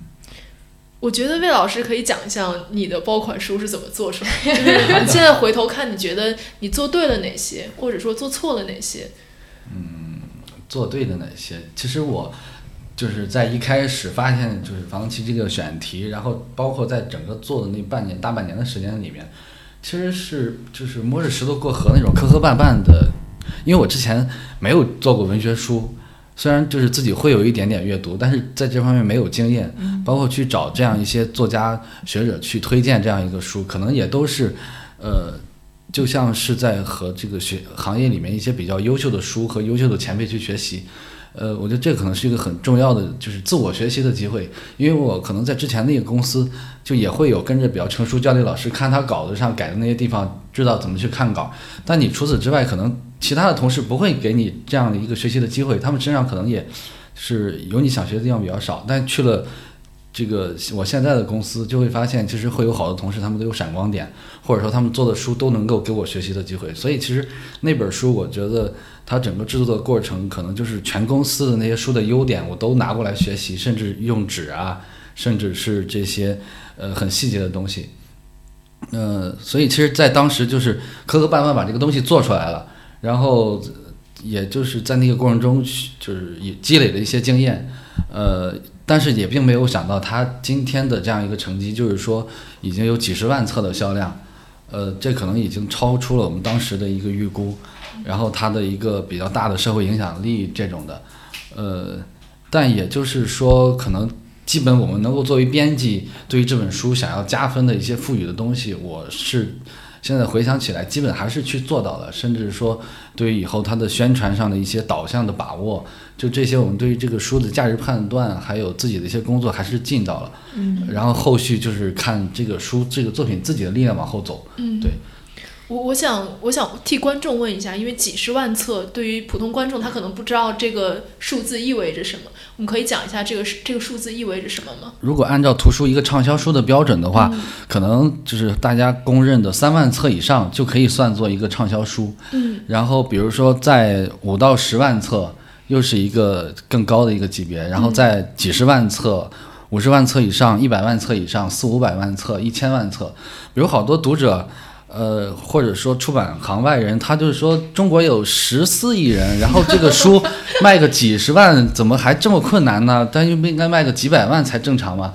[1.03, 4.55] 我觉得魏老师可以讲一下你的爆款书是怎么做出来的。
[4.55, 9.11] 就是你现在回头看，你觉得你做对了哪些，或者说做错了哪些？
[9.75, 10.21] 嗯
[10.69, 11.57] 做对的哪些？
[11.75, 12.33] 其实我
[12.95, 19.29] 就是在一开始发现就是房琪这个选题，然后包括在整个做的那半年大半年的时间里面，
[19.83, 23.11] 其实是就是摸着石头过河那种磕磕绊绊的。
[23.65, 25.97] 因为我之前没有做过文学书，
[26.37, 34.55] 虽然就是自己会有一点点阅读，但是在这方面没有经验，包括去找这样一些作家学者去推荐这样一个书，可能也都是
[34.99, 35.35] 呃。
[35.92, 40.85] 就像是在和这个学行业里面一些比较优秀的书和优秀的前辈去学习，
[41.35, 44.51] 呃，我觉得这可能是一个很重要的，就是自我学习的机会。
[44.77, 46.47] 因为我可能在之前那个公司，
[46.85, 51.51] 就也会有跟着比较成熟教练老师看他稿子上改的那些地方，知道怎么去看稿。
[51.85, 56.68] 但你除此之外，可能其他的同事不会给你这样的一个学习的机会，他们身上可能也
[57.14, 58.85] 是有你想学的地方比较少。
[58.87, 59.47] 但去了
[60.12, 66.75] 这个我现在的公司，就会发现其实会有好多同事，他们都有闪光点，或者说他们做的书都能够给我学习的机会。
[66.75, 67.27] 所以其实
[67.62, 68.75] 那本书，我觉得
[69.07, 74.83] 它整个制作的过程，可能就是全公司的那些书的优点，我都拿过来学习，甚至用纸啊，
[75.14, 76.38] 甚至是这些
[76.77, 77.88] 呃很细节的东西。
[78.90, 82.68] 呃，所以其实，在当时就是磕磕绊绊把这个东西做出来了，
[83.01, 83.64] 然后
[84.22, 85.64] 也就是在那个过程中，
[85.98, 87.66] 就是也积累了一些经验，
[88.12, 88.55] 呃。
[88.85, 92.27] 但是也并没有想到他今天的这样一个成绩，就是说
[92.61, 94.21] 已经有几十万册的销量，
[94.71, 97.57] 呃，这可能已经超出了我们当时的一个预估，
[98.05, 101.03] 然后它的一个比较大的社会影响力这种的，
[101.55, 101.99] 呃，
[102.51, 104.11] 但也就是说，可能
[104.45, 109.57] 基本我们能够作为编辑，对于这本书想要加分的一些赋予的东西，我是
[110.03, 112.83] 现在回想起来，基本还是去做到了，甚至说
[113.14, 115.85] 对于以后它的宣传上的一些导向的把握。
[116.16, 120.33] 就这些，我们对于这个书的价值判断，还有自己的一些工作，还是尽到了。
[120.55, 124.46] 嗯，然后后续就是看这个书、这个作品自己的力量往后走。
[124.57, 124.92] 嗯，对。
[125.68, 132.22] 我我想我想替观众问一下，因为几十万册对于普通观众他可能不知道这个数字意味着什么，
[132.57, 134.92] 我们可以讲一下这个这个数字意味着什么吗？
[135.01, 142.14] 如果按照图书一个畅销书的标准的话，嗯、可能就是大家公认的三万册以上就可以算作一个畅销书。
[142.33, 142.61] 嗯。
[142.66, 145.35] 然后比如说在五到十万册。
[145.68, 149.31] 又是一个更高的一个级别，然后在几十万册、
[149.70, 153.14] 五十万册以上、一百万册以上、四五百万册、一千万册，
[153.55, 154.46] 比如好多读者，
[154.92, 160.22] 呃，或者说出版行外人，他就是说中国有十四亿人，然后这个书
[160.62, 163.09] 卖个几十万，怎么还这么困难呢？
[163.11, 165.12] 但又不应该卖个几百万才正常吗？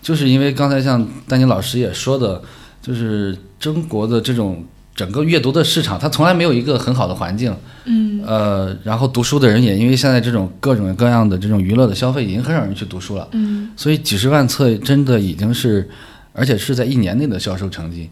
[0.00, 2.40] 就是因为刚才像丹尼老师也说的，
[2.80, 4.64] 就是中国的这种。
[4.98, 15.88] 整个阅读的市场，它从来没有一个很好的环境，嗯，呃，然后读书的人也因为现在这种各种各样的这种娱乐的消费，已经很少人去读书了，嗯，所以几十万册真的已经是，
[16.32, 18.10] 而且是在一年内的销售成绩，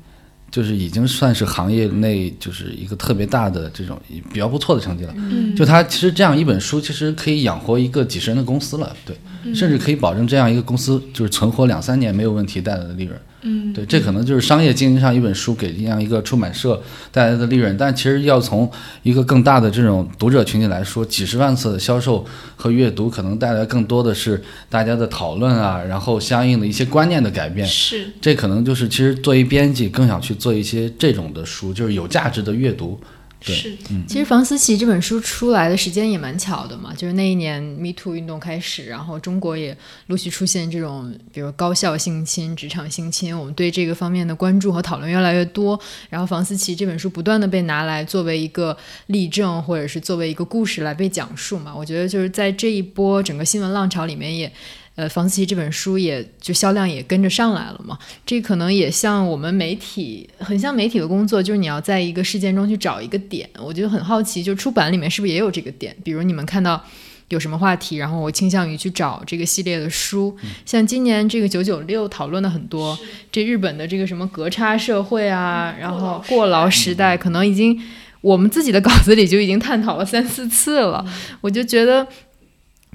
[0.50, 4.00] 就是已经算是行业内就是一个特别大的这种
[4.32, 13.18] 比较不错的成绩了，嗯，就它其实这样一本书，其实可以养活一个几十人的公司了，对，嗯、甚至可以保证这样一个公司就是存活两三年没有问题带来的利润。
[13.48, 16.82] 嗯，对，这可能就是商业经营上一本书给这样一个出版社
[17.12, 18.68] 带来的利润，但其实要从
[19.04, 27.64] 一个更大的这种读者群体来说，几十万次的销售和阅读，可能带来更多的是大家的讨论啊，然后相应的一些观念的改变。
[27.64, 33.06] 是，这可能就是其实作为编辑更想去做一些这种的书，就是有价值的阅读，对
[33.54, 45.78] 是，其实房思琪这本书出来的时间也蛮巧的嘛，就是那一年 Me Too 运动开始，然后中国也陆续出现这种，比如高校性侵、职场性侵，我们对这个方面的关注和讨论越来越多。
[46.08, 51.74] 然后房思琪这本书不断的被拿来作为一个例证，或者是作为一个故事来被讲述嘛。
[51.74, 54.52] 我觉得就是在这一波整个新闻浪潮里面也。
[54.96, 63.46] 呃，房思琪这本书也就销量也跟着上来了嘛，这可能也像我们媒体，很像媒体的工作，就是你要在一个事件中去找一个点。
[63.58, 65.94] 我就很好奇，就出版里面是不是也有这个点？
[66.02, 66.82] 比如你们看到
[67.28, 70.34] 有什么话题，然后我倾向于去找这个系列的书。
[70.64, 72.98] 像今年这个九九六讨论的很多，
[73.30, 77.78] 这日本的这个什么隔差社会啊，然后过劳时代，可能已经
[78.22, 81.04] 我们自己的 稿子里就已经探讨了三四次了。
[81.42, 82.08] 我就觉得。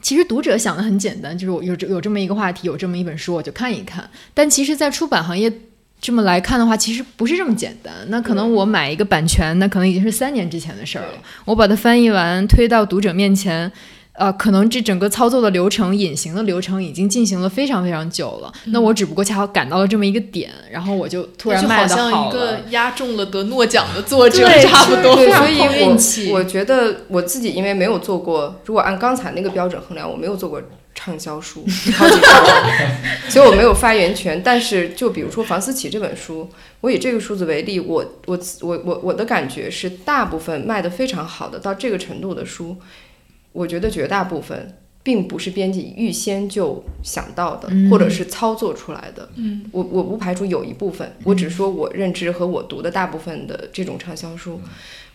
[0.01, 4.09] 其实读者想的很简单，就是我有这有这么一个话题，有这么一本书，我就看一看。
[4.33, 5.51] 但其实，在出版行业
[5.99, 7.93] 这么来看的话，其实不是这么简单。
[8.07, 11.13] 那可能我买一个版权，那可能已经是三年之前的事儿了。
[11.45, 13.71] 我把它翻译完，推到读者面前。
[14.13, 18.51] 呃，可能这整个操作的流程、隐形的流程已经进行了非常非常久了。
[18.65, 25.15] 那我只不过恰好赶到了这么一个点，然后我就突然卖的好好像一个压中了得诺奖的 作者差不多。
[25.15, 30.61] 对，所以运气我我觉得我自己因为没有做过，如果按刚才那个标准衡量，我没有做过
[30.93, 31.65] 畅销书，
[33.29, 34.41] 所以我没有发言权。
[34.43, 36.49] 但是就比如说房思琪这本书，
[36.81, 42.75] 我以这个数字为例，我我我我我的感觉是，大部分卖的非常好的到这个程度的书。
[43.51, 49.29] 我觉得绝大部分并不是编辑预先就想到的，或者是操作出来的。
[49.35, 54.61] 嗯，我我不排除有一部分，我只说我认知和我读的大部分的这种畅销书。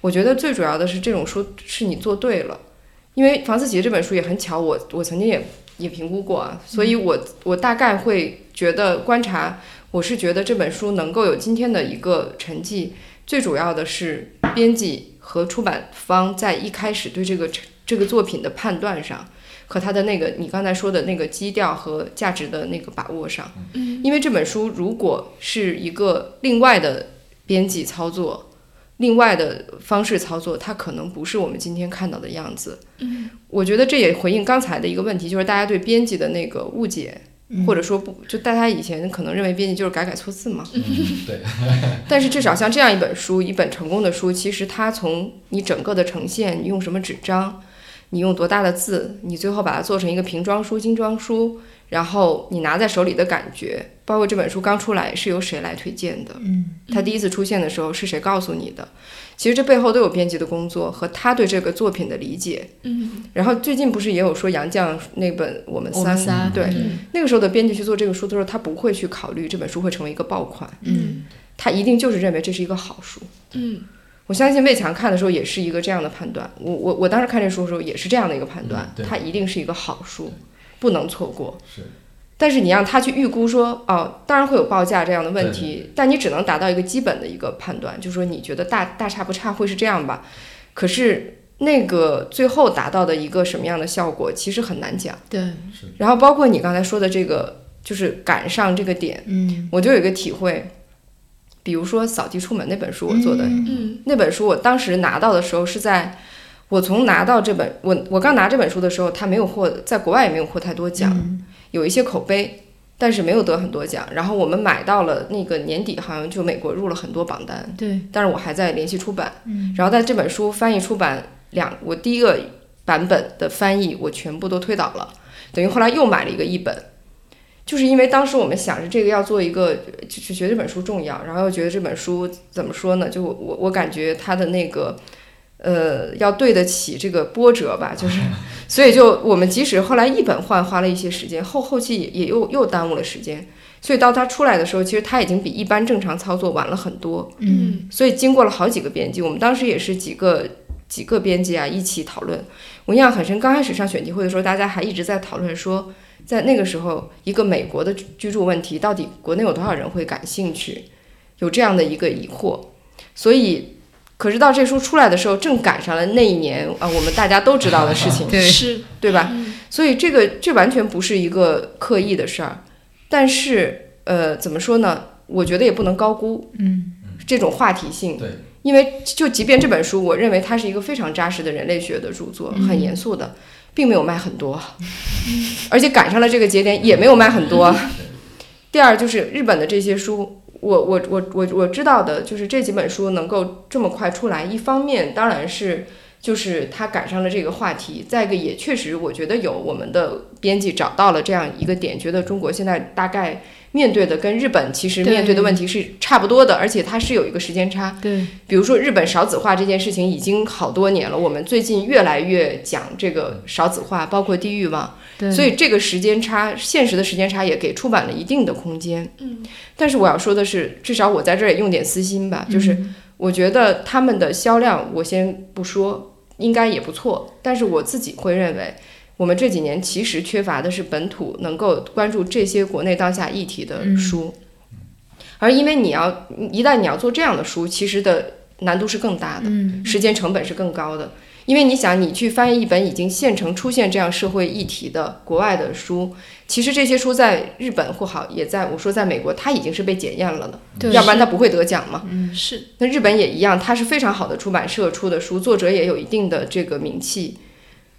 [0.00, 2.58] 我觉得最主要的是这种书是你做对了，
[3.14, 5.46] 因为房思琪这本书也很巧，我我曾经也
[5.78, 9.60] 也评估过啊，所以我我大概会觉得观察，
[9.92, 12.92] 我是觉得这本书能够有今天的一个成绩，
[13.24, 17.64] 最主要的是编辑和出版方在一开始对这个成。
[17.86, 19.24] 这个作品的判断上，
[19.68, 27.06] 和他的那个你刚才说的那个基调和价值的那个把握上，嗯，因为这本书如果是一个另外的
[27.46, 28.50] 编辑操作，
[28.96, 32.78] 另外的方式操作，它可能不是我们今天看到的样子。
[32.98, 37.20] 嗯，我觉得这也回应刚才的一个问题，就是大家对编辑的那个误解，
[37.66, 40.64] 或者说不，就大家以前可能认为编辑就是改改错字嘛。
[40.72, 40.82] 嗯，
[41.26, 41.40] 对。
[42.08, 47.62] 但是至少像这样一本书，一本成功的书，其实它从你整个的呈现，你用什么纸张。
[48.10, 49.18] 你用多大的字？
[49.22, 56.34] 你最后把它做成一个瓶装书、精装书，然后你拿在手里的感觉，包括这本书刚出来是由谁来推荐的？
[56.40, 58.88] 嗯，它第一次出现的时候是谁告诉你的？
[59.36, 62.70] 其实这背后都有编辑的工作和他对这个作品的理解。
[62.84, 66.16] 嗯，然后最近不是也有说杨绛那本《我们三》？
[66.54, 71.24] 对，嗯那个时候的编辑去做这个书的时候，他不会去考虑这本书会成为一个爆款，嗯，
[71.56, 73.20] 他一定就是认为这是一个好书。
[73.52, 73.82] 嗯。
[74.26, 76.50] 我相信魏强看的时候也是一个这样的判断。
[76.58, 80.32] 我我我当时看这书的时候也是这样的一个判断，它一定是一个好书，
[80.80, 81.56] 不能错过。
[81.72, 81.82] 是。
[82.38, 90.22] 但是你让他去预估说，哦，当然会有报价这样的问题，但你只能达到一个基本的一个判断，就是说你觉得大大差不差会是这样吧？
[90.74, 95.18] 可是那个最后达到的一个什么样的效果，其实很难讲。
[95.30, 95.40] 对。
[95.96, 100.68] 然后包括你刚才说的这个，就是赶上这个点，嗯，我就有一个体会。
[101.66, 106.16] 比如说《扫地出门》那本书，我做的，嗯，那本书我当时拿到的时候是在，
[106.68, 111.12] 我从拿到这本，我我刚拿这本书的时候，它没有获，在国外也没有获太多奖，
[111.72, 112.62] 有一些口碑，
[112.96, 114.06] 但是没有得很多奖。
[114.12, 117.98] 然后我们买到了那个年底，好像就美国入了很多榜单，对。
[118.12, 119.32] 但是我还在联系出版，
[119.76, 122.38] 然后在这本书翻译出版两，我第一个
[122.84, 125.08] 版本的翻译我全部都推倒了，
[125.52, 126.72] 等于后来又买了一个译本。
[127.66, 129.74] 就是因为当时我们想着这个要做一个，
[130.08, 133.08] 就觉得这本书重要，然后又觉得这本书怎么说呢？
[133.08, 134.96] 就我我感觉它的那个，
[135.58, 138.20] 呃，要对得起这个波折吧，就是，
[138.68, 143.44] 所以就我们即使后来一本换花了一些时间，后后期也也又又耽误了时间，
[143.80, 147.28] 所以到它出来的时候，其实它已经比一般正常操作晚了很多。
[147.38, 150.46] 嗯，所以经过了好几个编辑，我们当时也是几个
[150.88, 152.44] 几个编辑啊一起讨论。
[152.84, 155.92] 我印象很深，刚开始上选题会的时候，大家还一直在讨论说。
[156.26, 160.84] 在那个时候，一个美国的居住问题，到底国内有多少人会感兴趣？
[161.38, 162.60] 有这样的一个疑惑。
[163.14, 163.76] 所以，
[164.16, 169.32] 可是到这书出来的时候，正赶上了那一年啊，我们大家都知道的事情， 对，是对吧？
[169.70, 172.64] 所以这个这完全不是一个刻意的事儿。
[173.08, 175.04] 但是，呃，怎么说呢？
[175.26, 176.92] 我觉得也不能高估，嗯，
[177.26, 178.18] 这种话题性。
[178.18, 178.28] 对，
[178.62, 183.34] 因为就即便这本书，我认为它是一个非常扎实的人类学的著作，很严肃的。
[183.76, 184.58] 并没有卖很多，
[185.68, 187.76] 而且赶上了这个节点也没有卖很多。
[188.72, 195.86] 第二就是日本的这些书，我我我我我知道的就是这几本书能够这么快出来，一方面当然是
[196.26, 207.96] 就是他赶上了这个话题，再一个也确实我觉得有我们的编辑找到了这样一个点，觉得中国现在大概面对的跟日本其实面对的问题是差不多的，而且它是有一个时间差。
[208.02, 214.98] 对，比如说日本少子化这件事情已经好多年了，我们最近越来越讲这个少子化，包括低欲望。
[215.16, 219.08] 对，所以这个时间差，现实的时间差也给出版了一定的空间。
[219.20, 219.44] 嗯，
[219.76, 222.76] 但是我要说的是，至少我在这儿也用点私心吧，就是
[223.16, 227.34] 我觉得他们的销量，我先不说，应该也不错。
[227.42, 228.74] 但是我自己会认为，
[229.16, 234.34] 我们这几年其实缺乏的是本土能够关注这些国内当下议题的书。
[235.38, 239.50] 而因为你要一旦你要做这样的书，其实的难度是更大的，
[239.84, 241.12] 时间成本是更高的。
[241.46, 246.14] 因为你想，你去翻译一本已经现成出现这样社会议题的国外的书，
[246.46, 252.02] 其实这些书在日本或好，也在我说在美国，它已经是被检验了的，要不然它不会得奖嘛。
[252.10, 257.38] 嗯，是，那日本也一样，它是非常好的出版社出的书，作者也有一定的这个名气。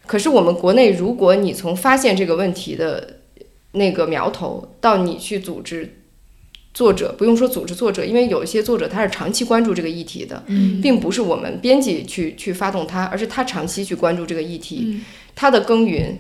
[0.06, 3.20] 可是我们国内，如果你从发现这个问题的
[3.72, 5.97] 那个苗头到你去组织
[6.78, 16.16] 作者，不用说组织作者，因为有一些作者他是长期关注这个议题的，嗯并不是我们编辑去去发动他，而是他长期去关注这个议题，嗯他的耕耘，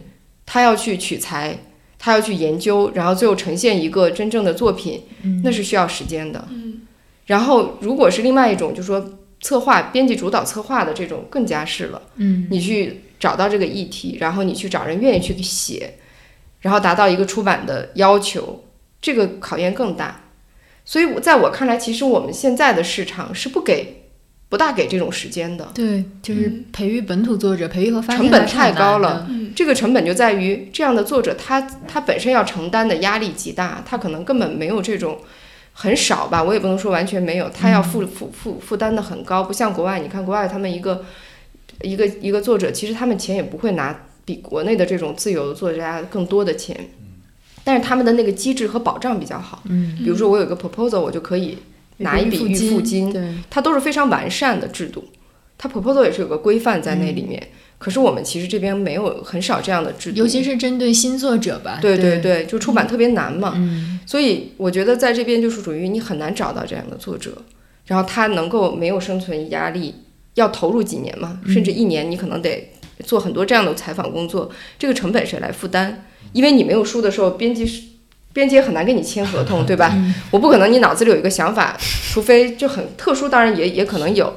[0.48, 1.60] 他要去取材，
[2.00, 5.04] 他要去研究，然后最后呈现一个真正的作品，
[5.44, 6.48] 那是需要时间的。
[6.50, 6.82] 嗯
[7.28, 12.02] 然后如果是另外一种，就说策划、编辑主导策划的这种，更加是了。
[12.16, 16.00] 嗯你去找到这个议题，然后你去找人愿意去写，
[16.62, 18.64] 然后达到一个出版的要求，
[19.00, 20.24] 这个考验更大。
[20.88, 24.04] 所以我在我看来，其实我们现在的市场是不给、
[24.48, 25.70] 不大给这种时间的。
[25.74, 29.52] 对，就是培育本土作者，培育和发展成本太高了嗯。
[29.54, 35.20] 这个成本就在于这样的作者他他本身要承担的压力极大，他可能根本没有这种
[35.74, 41.04] 很少吧，我也不能说完全没有，他要负负负负担的很高，不像国外，你看国外他们一个
[41.82, 46.90] 一个一个作者，其实他们钱也不会拿比国内的这种自由作家更多的钱，
[47.68, 51.58] 但是他们的那个机制和保障比较好，嗯，比如说我有一个 proposal，我就可以
[51.98, 55.04] 拿一笔预付金，对，它都是非常完善的制度，
[55.58, 57.46] 它 proposal 也是有个规范在那里面。
[57.78, 61.80] 可是我们其实这边没有很少这样的制度，尤其是针对新作者吧。
[61.82, 67.38] 对对对对，就出版特别难嘛，嗯所以我觉得在这边就是属于你很难找到这样的作者，
[67.88, 69.94] 然后他能够没有生存压力，
[70.36, 72.72] 要投入几年嘛，甚至一年你可能得
[73.04, 74.50] 做很多这样的采访工作，
[74.80, 76.06] 这个成本谁来负担？
[76.34, 77.84] 因为你没有书的时候，编辑是。
[78.34, 79.98] 编辑也很难跟你签合同， 对吧？
[80.30, 81.76] 我不可能你脑子里有一个想法，
[82.14, 84.32] 除非就很 特殊，当然也也可能有，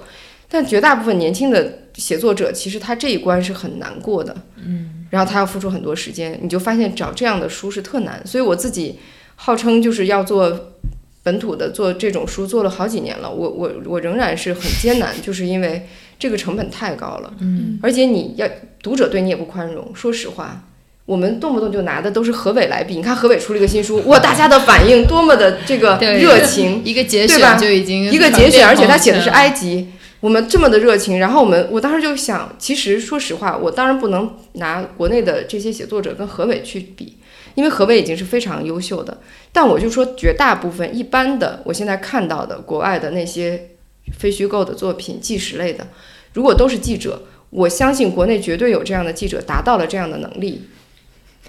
[0.48, 8.98] 但绝大部分年轻的写作者，其实他这一关是很难过的，嗯，然后他要付出很多时间，你就发现找这样的书是特难，所以我自己
[9.36, 10.72] 号称就是要做
[11.22, 15.86] 本土的，做这种书做了好几年了，我我我仍然是很艰难，就是因为
[16.18, 18.48] 这个成本太高了，嗯，而且你要
[18.82, 20.64] 读者对你也不宽容，说实话。
[21.10, 29.88] 我们动不动就拿的都是河北来比，你看河北出了一个新书，哇，大家的反应多么的这个 热情， 一个节选就已经一个节选，而且他写的是埃及，
[30.20, 37.16] 我们这么的热情，然后我们我当时就想，其实说实话，我当然不能拿国内的这些写作者跟河北去比，
[37.56, 39.18] 因为河北已经是非常优秀的，
[39.52, 43.70] 但我就说绝大部分一般的，我现在看到的国外的那些
[44.16, 45.88] 非虚构的作品、纪实类的，
[46.34, 50.62] 如果都是记者，我相信国内绝对有这样的记者达到了这样的能力。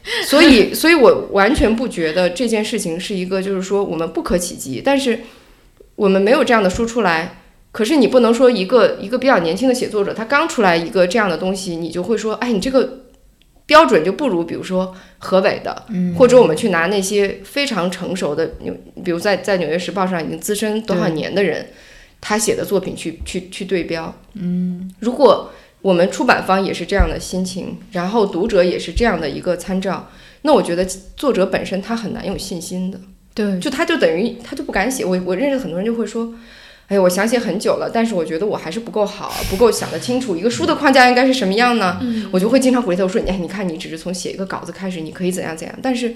[0.25, 4.81] 所以，所以我完全不觉得这件事情是一个，就是说我们不可企及。
[4.83, 5.19] 但是
[5.95, 7.41] 我们没有这样的书出来，
[7.71, 13.03] 可是你不能说一个一个比较年轻的写作者，他刚出来一个这样的东西，你就会说，哎，你这个
[13.65, 15.85] 标准就不如，比如说河北的，
[16.17, 18.53] 或者我们去拿那些非常成熟的，
[19.03, 21.67] 比如在在《纽约时报》上已经资深多少年的人，
[22.19, 24.13] 他写的作品去去去对标。
[24.33, 25.51] 嗯，如果
[25.81, 30.09] 我们出版方也是这样的心情，然后读者也是这样的一个参照，
[30.43, 32.99] 那我觉得作者本身他很难有信心的。
[33.33, 35.05] 对，就他就等于他就不敢写。
[35.05, 36.33] 我我认识很多人就会说，
[36.87, 41.99] 哎呀，我想写很久了，但是我觉得我还是不够好，不够想得清楚一个书的框架应该是什么样呢？
[42.31, 46.13] 我就会经常鼓励他，我说，哎，你看你只是从写一个稿子开始，你可以怎样怎样，但是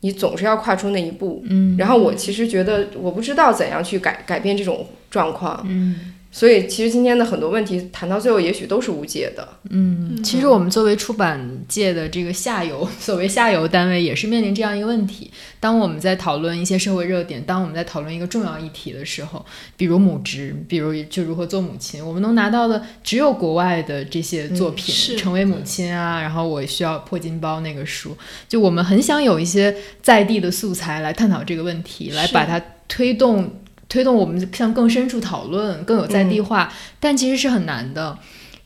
[0.00, 1.42] 你总是要跨出那一步。
[1.48, 5.64] 嗯，然后我其实觉得我不知道怎样去改改变这种状况。
[5.66, 6.09] 嗯。
[6.32, 9.48] 所以，其实今天的很多问题谈到最后，也许都是无解的。
[9.68, 15.28] 嗯，其实我们作为出版界的这个下游， 所谓下游单位，也是面临这样一个问题。
[15.58, 19.44] 当我们在讨论一些社会热点，当我们在讨论一个重要议题的时候，
[19.76, 28.16] 比如母职，比如就如何做母亲，我们能拿到的只有国外的这些作品，是成为母亲啊，然后我需要破金包那个书，
[28.48, 33.50] 就我们很想有一些在地的素材来探讨这个问题，来把它推动。
[33.90, 38.16] 推动我们向更深处讨论，更有在地化，嗯但其实是很难的。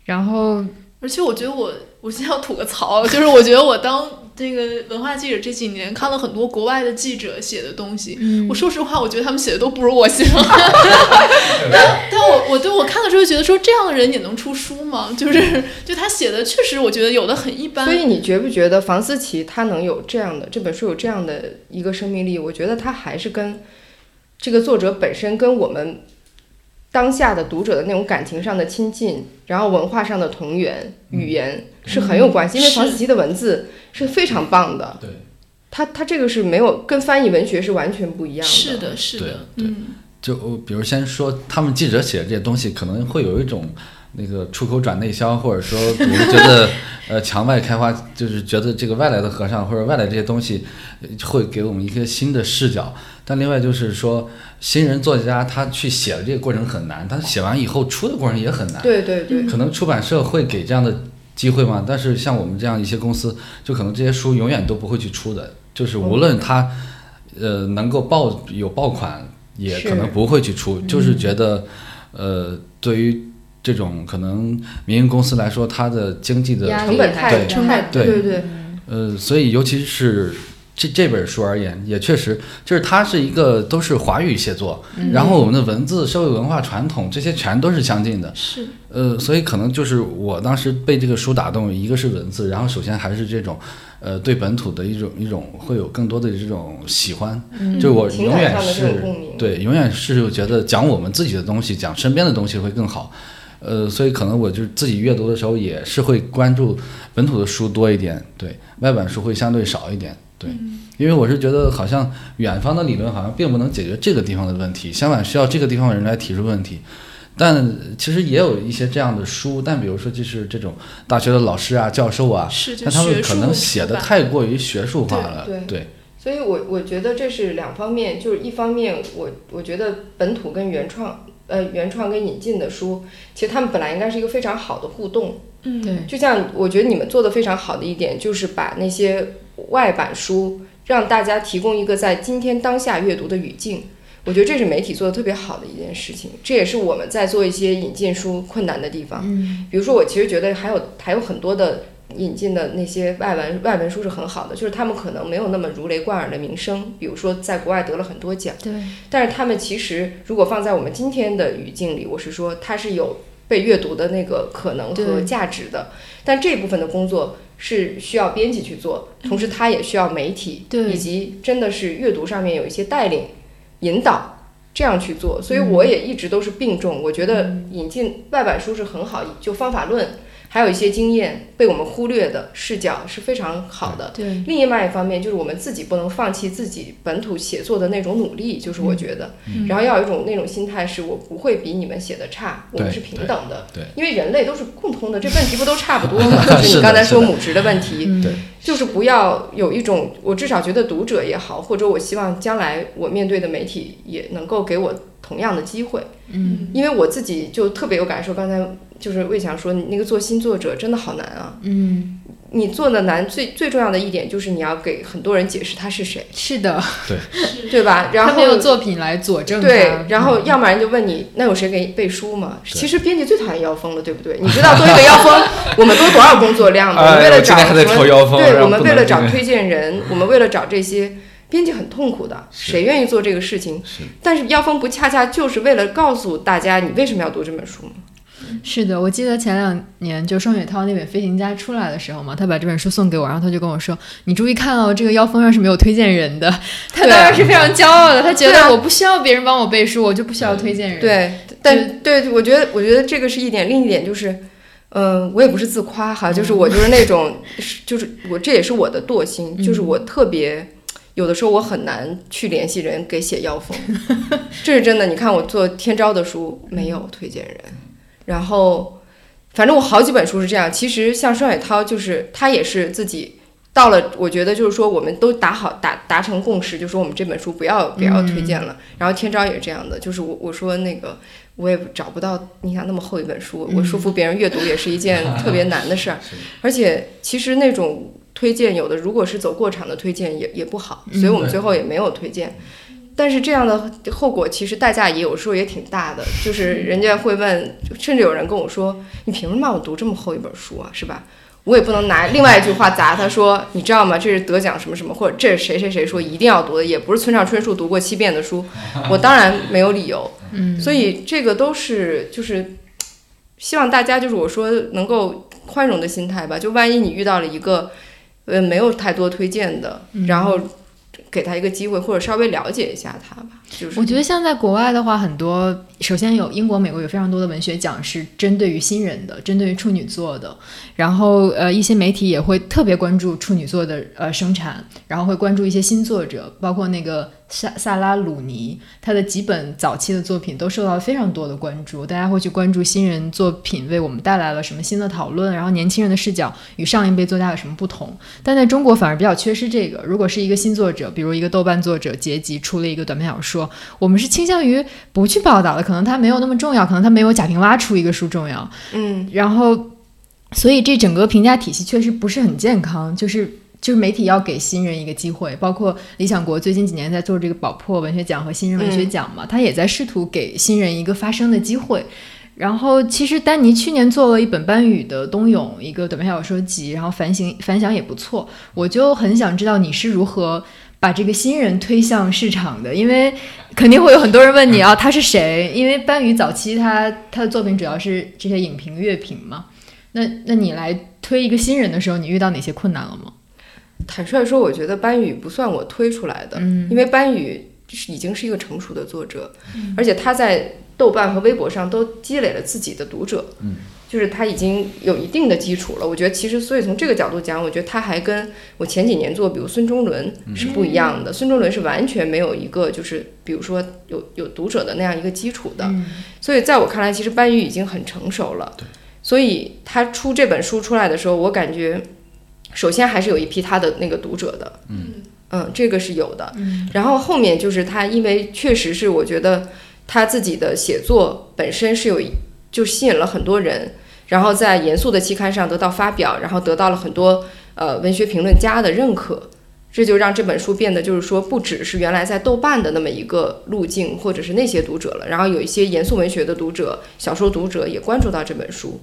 [0.05, 0.65] 然后
[1.01, 10.25] 而且我觉得我，我现在要吐个槽， 就是我觉得我当这个文化记者这几年看了很多国外的记者写的东西，嗯我说实话，我觉得他们写的都不如我写。
[11.73, 15.15] 但 但我我对我看的时候觉得说，这样的人也能出书吗？
[15.17, 17.87] 就是就他写的确实，我觉得有的很一般。
[17.87, 22.39] 所以你觉不觉得房思琪他能有这样的这本书有这样的一个生命力？
[22.39, 23.61] 我觉得他还是跟
[24.39, 26.01] 这个作者本身跟我们
[26.93, 32.59] 当下的读者的那种感情上的亲近，然后文化上的同源、语言是很有关系。
[32.59, 32.77] 因为是。
[32.77, 35.11] 房思琪的文字是非常棒的，对，
[35.71, 38.53] 他他这个是没有跟翻译文学是完全不一样的。
[38.53, 39.27] 是的，是的，
[39.57, 39.67] 对对。
[39.67, 39.87] 嗯，
[40.23, 43.69] 就比如先说，他们记者写的这些东西，可能会有一种
[44.17, 46.69] 那个出口转内销，或者说 我们觉得
[47.09, 50.65] 呃墙外开花，就是觉得这个外来的和尚或者外来这些东西
[51.03, 52.95] 呃会给我们一个新的视角。
[53.25, 54.29] 但另外就是说，
[54.61, 58.83] 新人作家他去写的这个过程很难，他写完以后出的过程也很难。
[58.83, 61.03] 对对对，可能出版社会给这样的
[61.35, 61.83] 机会嘛？
[61.87, 63.35] 但是像我们这样一些公司，
[63.65, 66.71] 就可能这些书永远都不会去出的，就是无论它
[67.41, 71.65] 呃能够爆有爆款，也可能不会去出，就是觉得
[72.13, 73.25] 呃对于
[73.65, 78.45] 这种可能民营公司来说，它的经济的成本太对太对对对，
[78.87, 80.35] 呃，所以尤其是
[80.77, 88.31] 这这本书而言，也确实就是它是一个都是华语写作，然后我们的文字、社会文化传统这些全都是相近的。
[88.35, 93.59] 是呃，所以可能就是我当时被这个书打动，一个是文字，然后首先还是这种，
[93.99, 97.43] 呃，对本土的一种一种会有更多的这种喜欢，
[97.81, 99.03] 就我永远是。
[99.37, 103.11] 对，永远是觉得讲我们自己的东西，讲身边的东西会更好。
[103.65, 106.79] 呃，所以可能我就自己阅读的时候也是会关注
[107.15, 110.51] 本土的书多一点，对，外版书会相对少一点，对，
[110.97, 116.81] 因为我是觉得好像远方的理论好像并不能解决这个地方的问题，相反需要这个地方的人来提出问题。
[117.37, 120.73] 但其实也有一些这样的书，但比如说就是这种
[121.09, 125.61] 大学的老师啊、教授啊，是，就但他们可能写的太过于学术化了，对。
[125.67, 125.87] 对。
[126.17, 135.37] 所以我我觉得这是两方面，就是一方面我我觉得本土跟原创，呃，原创跟引进的书，其实他们本来应该是一个非常好的互动。
[135.63, 139.27] 嗯，对，就像我觉得你们做的非常好的一点，就是把那些
[139.71, 143.85] 外版书让大家提供一个在今天当下阅读的语境。
[144.27, 149.21] 我觉得这是媒体做的特别好的一件事情，这也是我们在做一些引进书困难的地方。
[149.23, 151.85] 嗯比如说，我其实觉得还有还有很多的
[152.17, 158.73] 引进的那些外文外文书是很好的，就是他们可能没有那么如雷贯耳的名声，比如说在国外得了很多奖，对，
[159.11, 163.17] 但是他们其实如果放在我们今天的语境里，我是说它是有
[163.49, 165.89] 被阅读的那个可能和价值的，
[166.25, 170.93] 但这部分的工作是需要编辑去做，同时它也需要媒体对。
[170.93, 173.25] 以及真的是阅读上面有一些带领、
[173.81, 174.34] 引导。
[174.75, 177.01] 这样去做，所以我也一直都是并重。
[177.01, 180.19] 我觉得引进外版书是很好，就方法论，
[180.49, 184.13] 还有一些经验被我们忽略的视角是非常好的。
[184.15, 193.67] 对，另外一方面，就是我们自己不能放弃自己本土写作的那种努力，就是我觉得，嗯然后要有一种那种心态，是我不会比你们写的差，我们是平等的。
[193.73, 196.45] 对对因为人类都是共通的，这问题不都差不多吗？
[196.51, 198.09] 就是你刚才说母职的问题，
[198.65, 206.01] 就是不要有一种，我至少觉得读者也好，或者我希望将来我面对的媒体也能够给我同样的机会。
[206.29, 208.67] 嗯因为我自己就特别有感受，刚才
[208.99, 211.59] 就是魏强说，你那个做新作者真的好难啊。
[211.61, 212.21] 嗯，
[212.55, 217.19] 你做的难最最重要的一点就是你要给很多人解释他是谁，是的，对
[217.71, 218.11] 对吧？
[218.13, 222.59] 然后他没有作品来佐证对，然后嗯要不然就问你，那有谁给你背书吗？
[222.65, 224.39] 其实编辑最讨厌妖风了，对不对？
[224.43, 225.43] 你知道多一个妖风，
[225.79, 227.03] 我们多多少工作量吗？
[227.03, 227.85] 我们为了找什么？
[228.39, 231.13] 对，我们为了找推荐人，我们为了找这些。
[231.51, 233.81] 编辑很痛苦的，谁愿意做这个事情？
[233.85, 237.93] 是但是妖风不恰恰就是为了告诉大家你为什么要读这本书吗？
[238.63, 246.51] 是的，我记得前两年就双雪涛那本《飞行家》出来的时候嘛，他把这本书送给我，然后他就跟我说：“你注意看哦，这个腰封上是没有推荐人的。
[246.93, 251.33] ”他当然是非常骄傲的，他觉得我不需要别人帮我背书，我就不需要推荐人。，对，
[251.63, 254.37] 但对，我觉得，我觉得这个是一点，另一点就是，
[254.91, 257.37] 嗯、我也不是自夸哈，就是我就是那种，
[257.87, 260.67] 就是我这也是我的惰性，就是我特别。
[261.15, 263.79] 有的时候我很难去联系人给写腰封，
[264.65, 265.07] 这是真的。
[265.07, 267.57] 你看我做天招的书没有推荐人，
[268.27, 269.01] 然后
[269.53, 270.73] 反正我好几本书是这样。
[270.73, 273.37] 其实像双雪涛，就是他也是自己
[273.73, 278.77] 到了，我觉得就是说我们都打好达达成共识，就说我们这本书不要不要推荐了。
[278.99, 281.19] 然后天朝也是这样的，就是我我说那个
[281.57, 286.19] 我也找不到，你想那么厚一本书，我说服别人阅读也是一件特别难的事儿，
[286.63, 292.57] 而且其实那种推荐有的如果是走过场的推荐也也不好，所以我们最后也没有推荐。
[293.17, 298.97] 但是这样的后果其实代价也有时候也挺大的， 就是人家会问，甚至有人跟我说
[299.27, 300.91] ：“你凭什么让我读这么厚一本书啊？
[300.93, 301.25] 是吧？”
[301.65, 304.19] 我也不能拿另外一句话砸他说：“你知道吗？
[304.19, 308.63] 这是得奖什么什么，或者这是谁谁谁说一定要读的，也不是村上春树读过七遍的书。
[309.09, 310.31] ”我当然没有理由。
[310.53, 312.77] 嗯，所以这个都是就是
[313.57, 316.59] 希望大家就是我说能够宽容的心态吧。
[316.59, 317.91] 就万一你遇到了一个
[318.45, 320.61] 呃没有太多推荐的，然后
[321.35, 323.49] 给他一个机会，或者稍微了解一下他吧。
[323.71, 330.57] 就是我觉得像在国外的话，很多首先有英国、美国有非常多的文学奖是针对于新人的，针对于处女座的。
[330.95, 348.17] 然后呃，一些媒体也会特别关注处女座的呃生产，然后会关注一些新作者，包括那个萨 萨拉鲁尼，他的几本早期的作品都受到了非常多的关注，大家会去关注新人作品为我们带来了什么新的讨论，然后年轻人的视角与上一辈作家有什么不同。
[348.45, 350.05] 但在中国反而比较缺失这个。
[350.05, 353.54] 如果是一个新作者，比如一个豆瓣作者结集出了一个短篇小说，
[353.99, 358.69] 我们是倾向于不去报道的，可能它没有那么重要，可能它没有贾平凹出一个书重要。
[358.93, 359.91] 嗯，然后，
[360.53, 372.05] 所以这整个评价体系确实不是很健康，就是就是媒体要给新人一个机会，包括理想国最近几年在做这个宝珀文学奖和新人文学奖嘛，他也在试图给新人一个发声的机会。
[372.57, 378.49] 然后，其实丹尼去年做了一本班宇的《冬泳》一个短篇小说集，然后反省反响也不错。
[378.75, 380.65] 我就很想知道你是如何
[381.05, 383.31] 把这个新人推向市场的，因为
[383.77, 385.71] 肯定会有很多人问你啊，他是谁？
[385.75, 389.67] 因为班宇早期他他的作品主要是这些影评乐评嘛。
[390.13, 393.35] 那那你来推一个新人的时候，你遇到哪些困难了吗？
[394.07, 399.53] 坦率说，我觉得班宇不算我推出来的，嗯因为班宇是已经是一个成熟的作者，
[399.99, 403.75] 而且他在豆瓣和微博上都积累了自己的读者，嗯，
[404.15, 406.07] 就是他已经有一定的基础了。
[406.07, 411.33] 我觉得其实，所以从这个角度讲，我觉得他还跟我前几年做，比如孙中伦是不一样的。
[411.33, 416.07] 孙中伦是完全没有一个就是比如说有有读者的那样一个基础的，嗯
[416.41, 418.73] 所以在我看来，其实班宇已经很成熟了。
[418.79, 418.85] 对，
[419.21, 422.01] 所以他出这本书出来的时候，我感觉
[422.73, 425.15] 首先还是有一批他的那个读者的，嗯
[425.51, 426.53] 嗯，这个是有的。
[426.55, 429.71] 嗯然后后面就是他，因为确实是我觉得
[430.07, 432.21] 他自己的写作本身是有
[432.71, 433.95] 就吸引了很多人，
[434.27, 437.45] 然后在严肃的期刊上得到发表，然后得到了很多
[437.75, 439.51] 呃文学评论家的认可。
[439.93, 449.01] 这就让这本书变得就是说，不只是原来在豆瓣的那么一个路径，或者是那些读者了，然后有一些严肃文学的读者、小说读者也关注到这本书。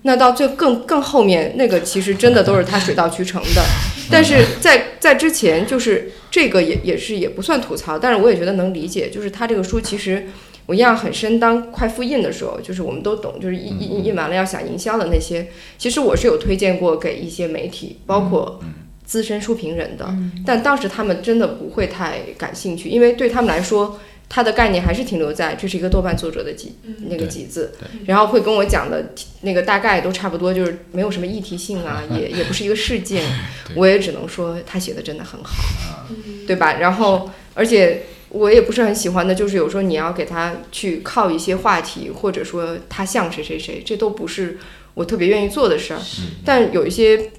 [0.00, 3.62] 那到最更更后面，那个其实真的都是他水到渠成的。
[4.10, 10.26] 但是在在之前，就是这个也也是也不算吐槽，但是我也觉得能理解，就是他这个书其实
[10.70, 11.40] 我印象很深。
[11.40, 18.60] 当快复印的时候，就是我们都懂，就是印印印完了要想营销的那些，其实我是有推荐过给一些媒体，包括
[19.04, 20.14] 资深书评人的，
[20.46, 23.98] 但当时他们真的不会太感兴趣，因为对他们来说。
[24.32, 27.72] 他的概念还是停留在这是一个豆瓣作者的几那个对几字，
[28.06, 29.10] 然后会跟我讲的
[29.40, 33.24] 那个大概都差不多，就是没有什么议题性啊， 也也不是一个事件，
[33.74, 36.06] 我也只能说他写的真的很好，
[36.46, 36.74] 对吧？
[36.74, 44.58] 然后而且我也不是很喜欢的，就是有时候你要给他去靠一些话题，或者说他像谁谁谁，这都不是
[44.94, 46.00] 我特别愿意做的事儿。
[46.44, 47.30] 但有一些，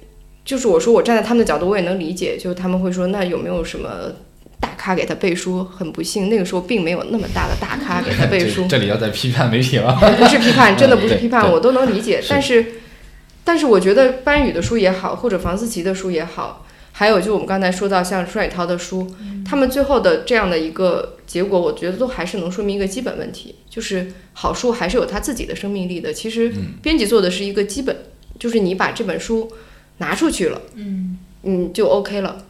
[0.44, 4.12] 就是我说我站在他们的角度，我也能理解，就他们会说，那有没有什么
[4.60, 5.64] 大咖给他背书？
[5.64, 8.78] 很不幸，那个时候并没有那么大的大咖给他背书 这。
[8.78, 9.96] 里要再批判媒体了。
[10.18, 12.22] 不是批判，真的不是批判，我都能理解。
[12.28, 12.66] 但是，
[13.44, 19.10] 但是我觉得班宇的书也好，或者房思琪的书也好，还有就我们刚才说到像舒海涛的书，
[19.44, 26.12] 他们最后的这样的一个结果，我觉得都还是能说明一个基本问题，就是好书还是有它自己的生命力的。
[26.12, 27.96] 其实嗯编辑做的是一个基本，
[28.38, 29.50] 就是你把这本书
[29.98, 32.46] 拿出去了，嗯嗯，就 OK 了。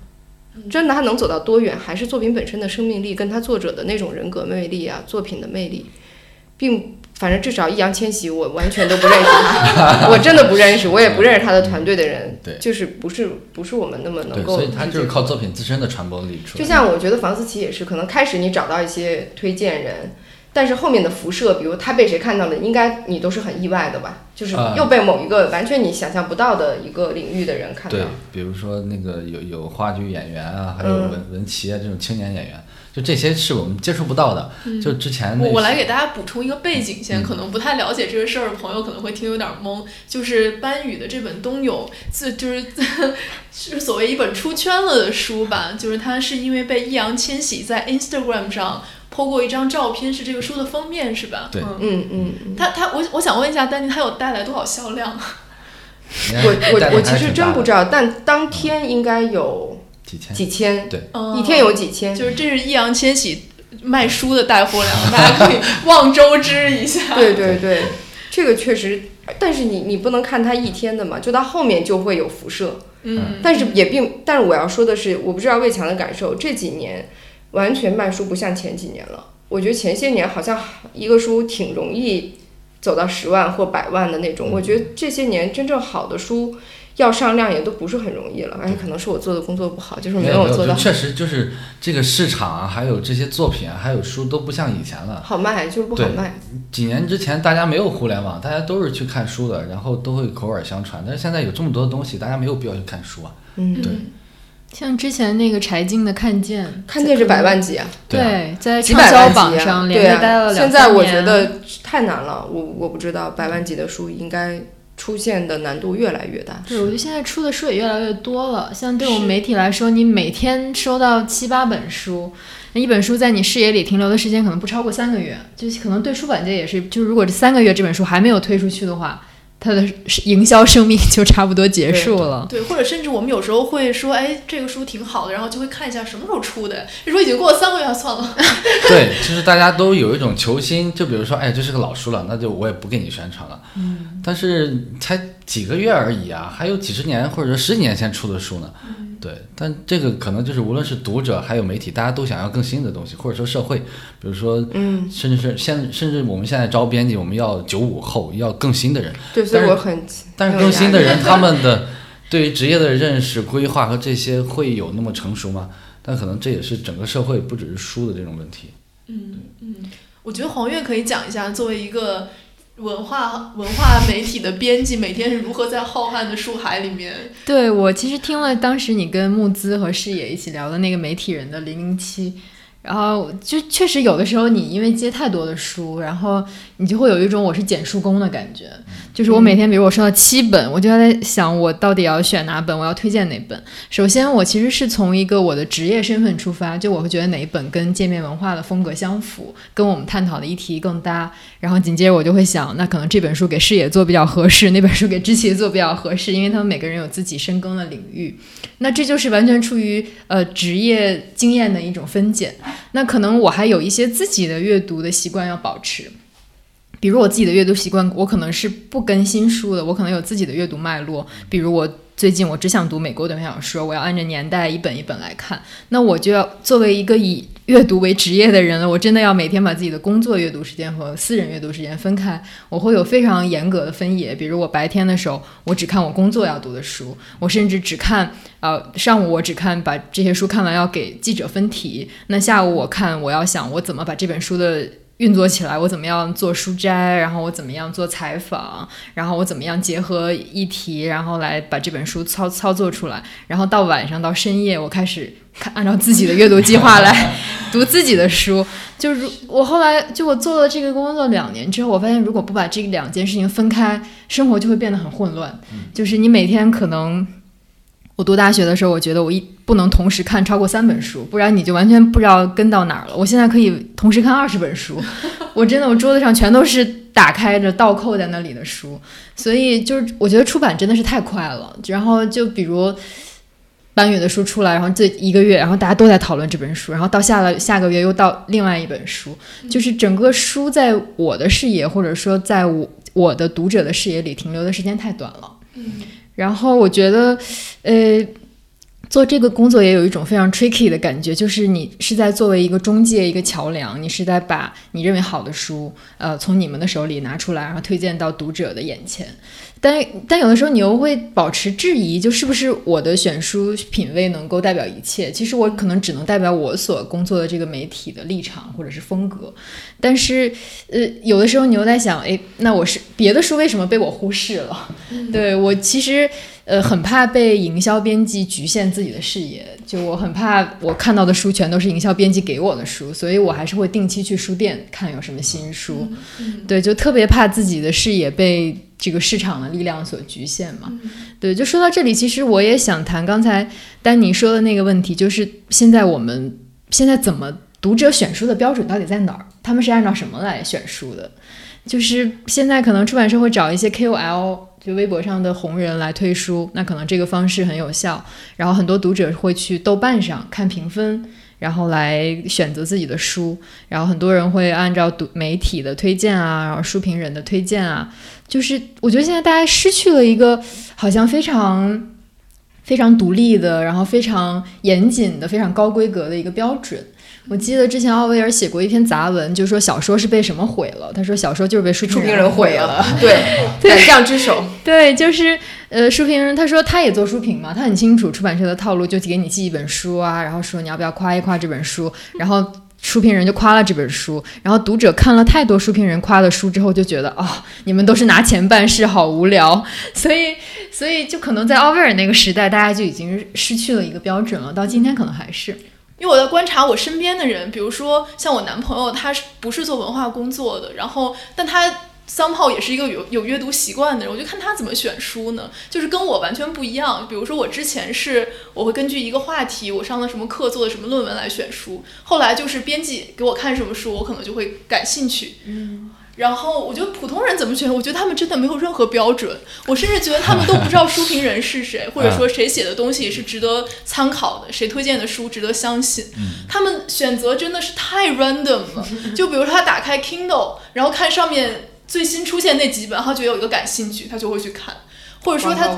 [0.68, 5.86] 真的，它能走到多远，还是作品本身的生命力，跟他作者的那种人格魅力啊，作品的魅力，
[6.58, 9.24] 并反正至少易烊千玺，我完全都不认识
[9.76, 16.64] 他，我真的不认识，我也不认识他的团队的人，对就是不是不是我们那么能对，够所以他就是靠作品自身的传播力出来。
[16.64, 20.16] 就像我觉得房思琪也是，可能开始你找到一些推荐人，
[20.52, 24.24] 但是后面的辐射，比如他被谁看到了，应该你都是很意外的吧？
[24.34, 32.64] 就是啊又被某一个完全你想象不到的一个领域的人看到对。，比如说那个有有话剧演员啊，还有嗯文文琪啊这种青年演员，
[32.94, 34.50] 就这些是我们接触不到的。
[34.82, 39.84] 就之前我我来给大家补充一个背景先，嗯可能不太了解这个事儿的朋友可能会听有点懵。
[40.06, 42.64] 就是班宇的这本《冬泳》，自就是
[43.50, 48.82] 是 所谓一本出圈了的书吧，就是他是因为被易烊千玺在 Instagram 上
[49.14, 51.48] po 过一张照片，是这个书的封面是吧？
[51.50, 52.08] 对嗯。
[52.10, 55.18] 嗯他他我我想问一下丹尼，他有带来多少销量？
[56.44, 59.71] 我我我其实真不知道，但当天应该有
[60.12, 62.14] 几千，几千，对，嗯一天有几千。
[62.14, 63.44] 就是这是易烊千玺
[63.82, 65.56] 卖书的带货量，大家可以
[65.86, 67.14] 望周知一下。
[67.14, 67.84] 对对对，
[68.30, 69.04] 这个确实，
[69.38, 72.80] 但是你你不能看他一天的嘛，就到后面就会有辐射。
[73.04, 77.08] 嗯，但是也并，但是我要说的是，我不知道魏强的感受，这几年
[77.52, 79.28] 完全卖书不像前几年了。
[79.48, 82.34] 我觉得前些年好像一个书挺容易
[82.82, 86.56] 走到十万或百万的那种，我觉得这些年真正好的书。
[86.96, 90.74] 要上量也都不是很容易了，而且可能是我做的工作不好，就是没有做到。
[90.74, 95.22] 确实就是这个市场啊，还有这些作品啊，还有书都不像以前了。
[95.24, 96.34] 好卖就是不好卖。
[96.70, 101.02] 几年之前大家没有互联网，大家都是去看书的，然后都会口耳相传。
[101.06, 103.32] 但是现在有这么多东西，大家没有必要去看书啊。
[103.56, 103.92] 嗯，对。
[104.72, 107.86] 像之前那个柴静的《看见》，看见是百万级啊。
[108.08, 114.60] 对，在畅销榜上连着待了两现在我觉得太难了，我我不知道百万级的书应该。
[114.96, 116.62] 出现的难度越来越大。
[116.68, 118.72] 对，我觉得现在出的书也越来越多了。
[118.74, 122.32] 像对我们媒体来说，你每天收到七八本书，
[122.74, 129.20] 那一本书在你视野里停留的时间可能不超过三个月，就可能对出版界也是，就是如果这三个月这本书还没有推出去的话。
[129.64, 129.88] 它的
[130.24, 132.44] 营销生命就差不多结束了。
[132.50, 136.84] 对，或者甚至我们有时候会说，哎，这个书挺好的，然后就会看一下什么时候出的。
[137.06, 138.36] 这书已经过了三个月，算了。
[138.88, 143.60] 对，就是大家都有一种求新，就比如说，哎，这是个老书了，那就我也不给你宣传了。
[143.76, 144.20] 嗯。
[144.24, 148.72] 但是才几个月而已啊，还有几十年或者十几年前出的书呢。
[149.20, 159.12] 对，但这个可能就是无论是读者还有媒体，大家都想要更新的东西，或者说社会，比如说，嗯，甚至是现甚至我们现在招编辑，我们要九五后，要更新的人。
[159.32, 160.02] 对，所以我很。
[160.36, 161.86] 但是更新的人，他们的
[162.28, 165.70] 对于职业的认识、规划和这些会有那么成熟吗？
[166.02, 168.70] 但可能这也是整个社会不只是书的这种问题。
[169.06, 169.76] 嗯嗯，
[170.24, 172.26] 我觉得黄月可以讲一下，作为一个。
[172.76, 177.12] 文化文化媒体的编辑每天是如何在浩瀚的书海里面？
[177.44, 182.32] 对我其实听了当时你跟木资和视野一起聊的那个媒体人的零零七。
[182.80, 186.42] 然后就确实有的时候，你因为接太多的书，然后
[186.78, 188.68] 你就会有一种我是捡书工的感觉。
[189.14, 193.62] 就是我每天，比如我收到七本，我就在想，我到底要选哪本，我要推荐哪本。
[193.90, 201.30] 首先，我其实是从一个我的职业身份出发，就我会觉得哪一本跟界面文化的风格相符，跟我们探讨的议题更搭。
[201.60, 208.34] 然后紧接着我就会想，那可能这本书给视野做比较合适，那本书给知棋做比较合适，因为他们每个人有自己深耕的领域。
[208.78, 212.54] 那这就是完全出于呃职业经验的一种分拣。
[212.92, 216.10] 那可能我还有一些自己的阅读的习惯要保持，
[217.02, 221.98] 比如我自己的阅读习惯，我可能是不更新书的，我可能有自己的阅读脉络，比如我。
[222.14, 225.60] 最近我只想读美国短篇小说，我要按照年代一本一本来看。
[225.88, 232.40] 那我就要作为一个以阅读为职业的人了，我真的要每天把自己的工作阅读时间和私人阅读时间分开。
[232.68, 238.30] 我会有非常严格的分野，比如我白天的时候，我只看我工作要读的书，我甚至只看
[238.60, 242.08] 呃上午我只看把这些书看完要给记者分题。
[242.28, 244.86] 那下午我看我要想我怎么把这本书的。
[245.22, 257.34] 运作起来，我怎么样做书摘，然后我怎么样做采访，然后我怎么样结合议题，然后来把这本书操操作出来，然后到晚上到深夜，我开始看按照自己的阅读计划来
[257.70, 258.66] 读自己的书。
[258.98, 265.56] 就是我后来就我做了这个工作两年之后，我发现如果不把这两件事情分开，生活就会变得很混乱。
[265.94, 267.24] 就是你每天可能。
[268.22, 273.16] 我读大学的时候，我觉得我一不能同时看超过三本书，不然你就完全不知道跟到哪儿了。
[273.16, 275.02] 我现在可以同时看二十本书，
[275.54, 279.00] 我真的我桌子上全都是打开着倒扣在那里的书，
[279.34, 281.76] 所以就是我觉得出版真的是太快了。
[281.88, 282.94] 然后就比如
[283.92, 289.36] 班宇的书出来，然后这一个月，然后大家都在讨论这本书，然后到下了下个月又到另外一本书，
[289.68, 295.50] 就是整个书在我的视野或者说在我我的读者的视野里停留的时间太短了。
[295.74, 295.94] 嗯。
[296.42, 297.38] 然后我觉得，
[297.82, 298.26] 呃，
[299.08, 309.26] 做这个工作也有一种非常 tricky 的感觉，就是你是在作为一个中介、一个桥梁，你是在把你认为好的书，呃，从你们的手里拿出来，然后推荐到读者的眼前。
[309.82, 315.32] 但但有的时候你又会保持质疑，就是不是我的选书品味能够代表一切？
[315.32, 319.52] 其实我可能只能代表我所工作的这个媒体的立场或者是风格。
[320.00, 320.52] 但是，
[320.88, 324.94] 呃，有的时候你又在想，哎，那我是别的书为什么被我忽视了？
[325.32, 326.30] 对我其实。
[326.64, 336.06] 呃，很怕被营销编辑局限自己的视野，就我很怕我看到的书全都是营销编辑给我的书，所以我还是会定期去书店看有什么新书。
[336.68, 340.92] 对，就特别怕自己的视野被这个市场的力量所局限嘛。
[341.40, 343.68] 对，就说到这里，其实我也想谈刚才
[344.00, 346.56] 丹尼说的那个问题，就是现在我们
[346.90, 349.44] 现在怎么读者选书的标准到底在哪儿？
[349.60, 351.28] 他们是按照什么来选书的？
[351.84, 354.60] 就是现在可能出版社会找一些 KOL。
[354.84, 358.24] 就微博上的红人来推书，那可能这个方式很有效。
[358.56, 361.24] 然后很多读者会去豆瓣上看评分，
[361.62, 363.56] 然后来选择自己的书。
[363.88, 368.12] 然后很多人会按照读媒体的推荐啊，然后书评人的推荐啊，
[368.48, 370.60] 就是我觉得现在大家失去了一个
[370.96, 372.08] 好像非常
[372.82, 377.00] 非常独立的，然后非常严谨的、非常高规格的一个标准。
[377.48, 381.12] 我记得之前奥威尔写过一篇杂文，就说小说是被什么毁了？
[381.12, 383.04] 他说小说就是被书评人毁了。
[383.20, 384.64] 对，胆将之手。
[384.84, 392.64] 对，就是呃，书评人他说他也做书评嘛，他很清楚出版社的套路，就给你寄一本书啊，然后说你要不要夸一夸这本书，然后
[393.02, 397.44] 书评人就夸了这本书，然后读者看了太多书评人夸的书之后，就觉得哦，
[397.84, 399.84] 你们都是拿钱办事，好无聊。
[400.14, 400.54] 所以，
[400.92, 405.76] 所以就可能在奥威尔那个时代，大家就已经失去了一个标准了，到今天可能还是。
[406.22, 410.92] 因为我在观察我身边的人，比如说像我男朋友，他是不是做文化工作的？
[410.92, 411.92] 然后，但他
[412.28, 415.68] 桑炮也是一个有有阅读习惯的人，我就看他怎么选书呢？
[415.90, 417.26] 就是跟我完全不一样。
[417.28, 422.04] 比如说我之前是我会根据一个话题，我上了什么课，做的什么论文来选书。
[422.22, 425.56] 后来就是编辑给我看什么书，我可能就会感兴趣。
[425.66, 426.12] 嗯。
[426.36, 427.92] 然后我觉得普通人怎么选？
[427.92, 429.60] 我觉得他们真的没有任何标准。
[429.86, 436.24] 我甚至觉得他们都不知道书评人是谁，或者说谁写的东西是值得参考的，谁推荐的书值得相信。
[436.68, 439.06] 他们选择真的是太 random 了。
[439.36, 444.96] 就比如说他打开 Kindle，然后看上面最新出现那几本，他觉得有一个感兴趣，他就会去看。
[445.44, 445.88] 或者说他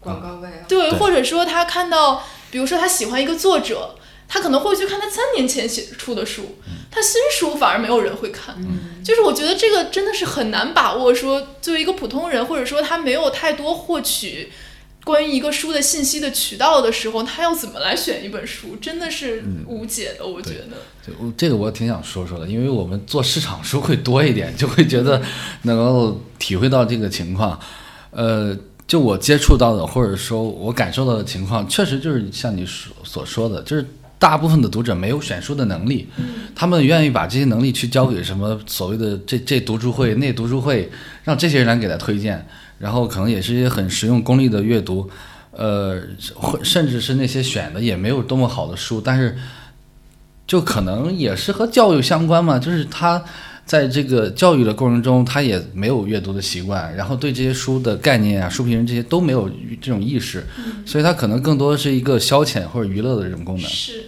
[0.00, 3.96] 广告位啊，对，或者说他看到，比如说他喜欢一个作者。
[4.28, 6.56] 他可能会去看他三年前写出的书，
[6.90, 8.56] 他新书反而没有人会看。
[9.04, 11.14] 就是我觉得这个真的是很难把握。
[11.14, 14.50] 说作为一个普通人，或者说他没有太多获取
[15.04, 20.26] 关于一个书的信息的渠道的时候，他要怎么来选一本书，真的是无解的。
[20.26, 25.22] 我觉得，就，这个我挺想说说的，因为我们做市场书会多一点，就会觉得
[25.62, 27.58] 能够体会到这个情况。
[28.10, 28.56] 呃，
[28.88, 33.86] 就我接触到的，或者说我感受到的情况，确实就是像你所所说的，就是。
[34.18, 36.08] 大部分的读者没有选书的能力，
[36.54, 40.90] 他们愿意把这些能力去交给什么所谓的这这读书会那读书会，
[41.24, 42.46] 让这些人来给他推荐，
[42.78, 45.10] 然后可能也是一些很实用功利的阅读，
[45.50, 46.00] 呃，
[46.62, 49.36] 甚至是那些选的也没有多么好的书，但是
[50.46, 53.22] 就可能也是和教育相关嘛，就是他。
[53.66, 59.50] 在这个教育的过程中，他也没有阅读的习惯，然后对这些书的概念啊、书评人这些都没有
[59.82, 60.46] 这种意识，
[60.86, 63.68] 所以他可能更多的是一个消遣或者娱乐的这种功能。
[63.68, 64.04] 是，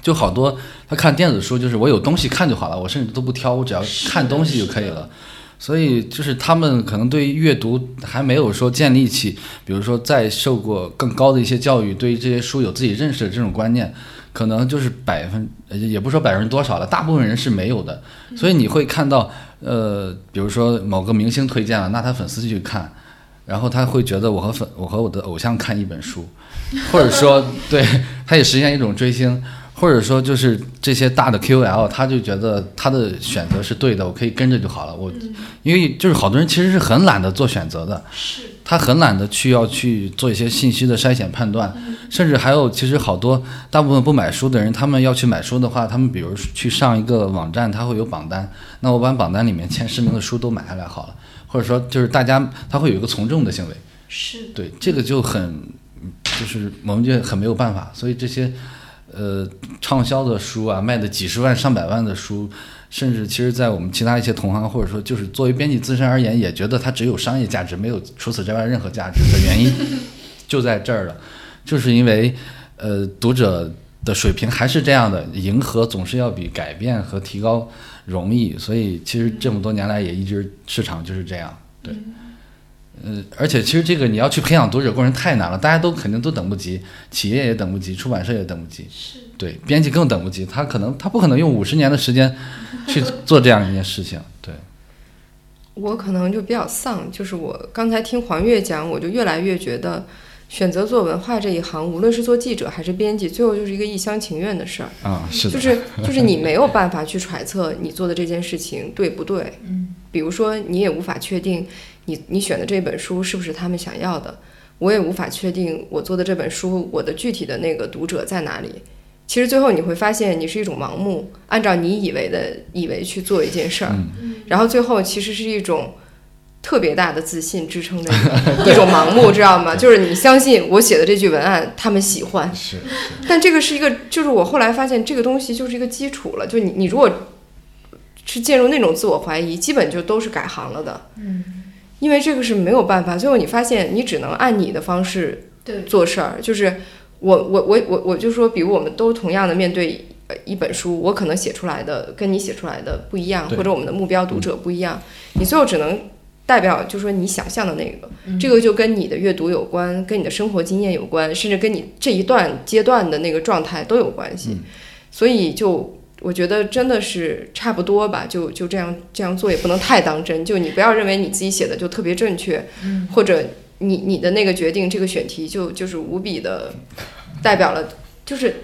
[0.00, 0.56] 就好多
[0.88, 5.10] 他看电子书，就是我有东西看就好了，我甚至都不挑，我只要看东西就可以了。
[5.58, 13.92] 所以就是他们可能对于阅读还没有说建立起，比如说在受过更高的一些教育，对于这些书有自己认识的这种观念。
[14.32, 18.02] 可能就是百分，也不说百分之多少了，大部分人是没有的。
[18.36, 19.30] 所以你会看到，
[19.60, 22.90] 呃，比如说某个明星推荐了，那他粉丝去看，
[23.44, 26.26] 然后他会觉得我和粉，我和我的偶像看一本书，
[26.90, 27.86] 或者说，对，
[28.26, 29.42] 他也实现一种追星，
[29.74, 34.94] 或者说就是这些大的 QL，他就觉得他的选择是对的，我可以跟着就好了。
[34.94, 35.12] 我，
[35.62, 38.02] 因为就是好多人其实是很懒得做选择的。
[38.10, 38.42] 是。
[38.64, 41.72] 他很懒得去要去做一些信息的筛选判断，
[42.08, 48.50] 甚至还有其实好多大部分不买书的人，他们要去买书的话，他们比如去上一个网站，他会有榜单，
[48.80, 51.14] 那我把榜单里面前十名的书都买下来好了，
[51.46, 53.74] 或者说就是大家他会有一个从众的行为，
[54.08, 55.68] 是对这个就很
[56.38, 58.52] 就是我们就很没有办法，所以这些
[59.12, 59.48] 呃
[59.80, 62.48] 畅销的书啊，卖的几十万上百万的书。
[62.92, 69.72] 甚至其实，在我们其他一些同行，或者说就是作为编辑自身而言，也觉得它只有商业价值，没有除此之外任何价值的原因，
[70.46, 71.16] 就在这儿了，
[71.64, 72.34] 就是因为，
[72.76, 73.72] 呃，读者
[74.04, 77.66] 的水平还是这样的，迎合总是要比改变和提高
[78.04, 81.94] 容易，所以其实这么多年来也一直市场就是这样，对，
[83.04, 86.80] 呃，而且其实这个你要去培养读者过程太难了，大家都肯定都等不及，
[87.10, 89.18] 企业也等不及，出版社也等不及，是。
[89.36, 92.32] 对，编辑更等不及，他可能他不可能用五十年的时间
[92.86, 94.20] 去做这样一件事情。
[94.40, 94.54] 对，
[95.74, 100.06] 我可能就比较丧，就是我刚才听黄月讲，我就越来越觉得，
[100.48, 111.66] 选择做文化这一行，无论是做记者还是编辑，最后就是一个一厢情愿的事儿啊，是的，就是就是你没有办法去揣测你做的这件事情对不对，嗯，比如说你也无法确定
[112.06, 114.38] 你你选的这本书是不是他们想要的，
[114.78, 118.70] 我也无法确定我做的这本书我的具体的那个读者在哪里。
[119.26, 123.94] 其实最后你会发现，你是一种盲目，按照你以为的以为去做一件事儿，
[124.46, 125.94] 然后最后其实是一种
[126.60, 128.12] 特别大的自信支撑的
[128.66, 129.74] 一种盲目，知道吗？
[129.74, 132.76] 就是你相信我写的这句文案他们喜欢，是，
[133.26, 137.10] 但这个是一个，就是我后来发现这个东西就是一个基础了，就你你如果
[138.26, 141.61] 是进入那种自我怀疑，基本就都是改行了的，嗯，
[142.02, 145.48] 因为这个是没有办法，最后你发现你只能按你的方式
[145.86, 146.74] 做事儿，就是。
[147.22, 155.00] 我我我我我就说，比如我们都同样的面对呃一本书，我可能写出来的跟你写出来的不一样，或者我们的目标读者不一样，
[155.34, 155.96] 你最后只能
[156.44, 164.56] 代表就说你想象的那个，这个就跟你的阅读有关，跟你的生活经验有关，甚至跟你这一段阶段的那个状态都有关系。
[165.12, 172.64] 所以就我觉得真的是差不多吧，就就这样这样做也不能太当真，就你不要认为你自己写的就特别正确，
[173.12, 173.44] 或者
[173.78, 176.72] 你你的那个决定这个选题就就是无比的
[177.42, 177.88] 代表了，
[178.24, 178.54] 就是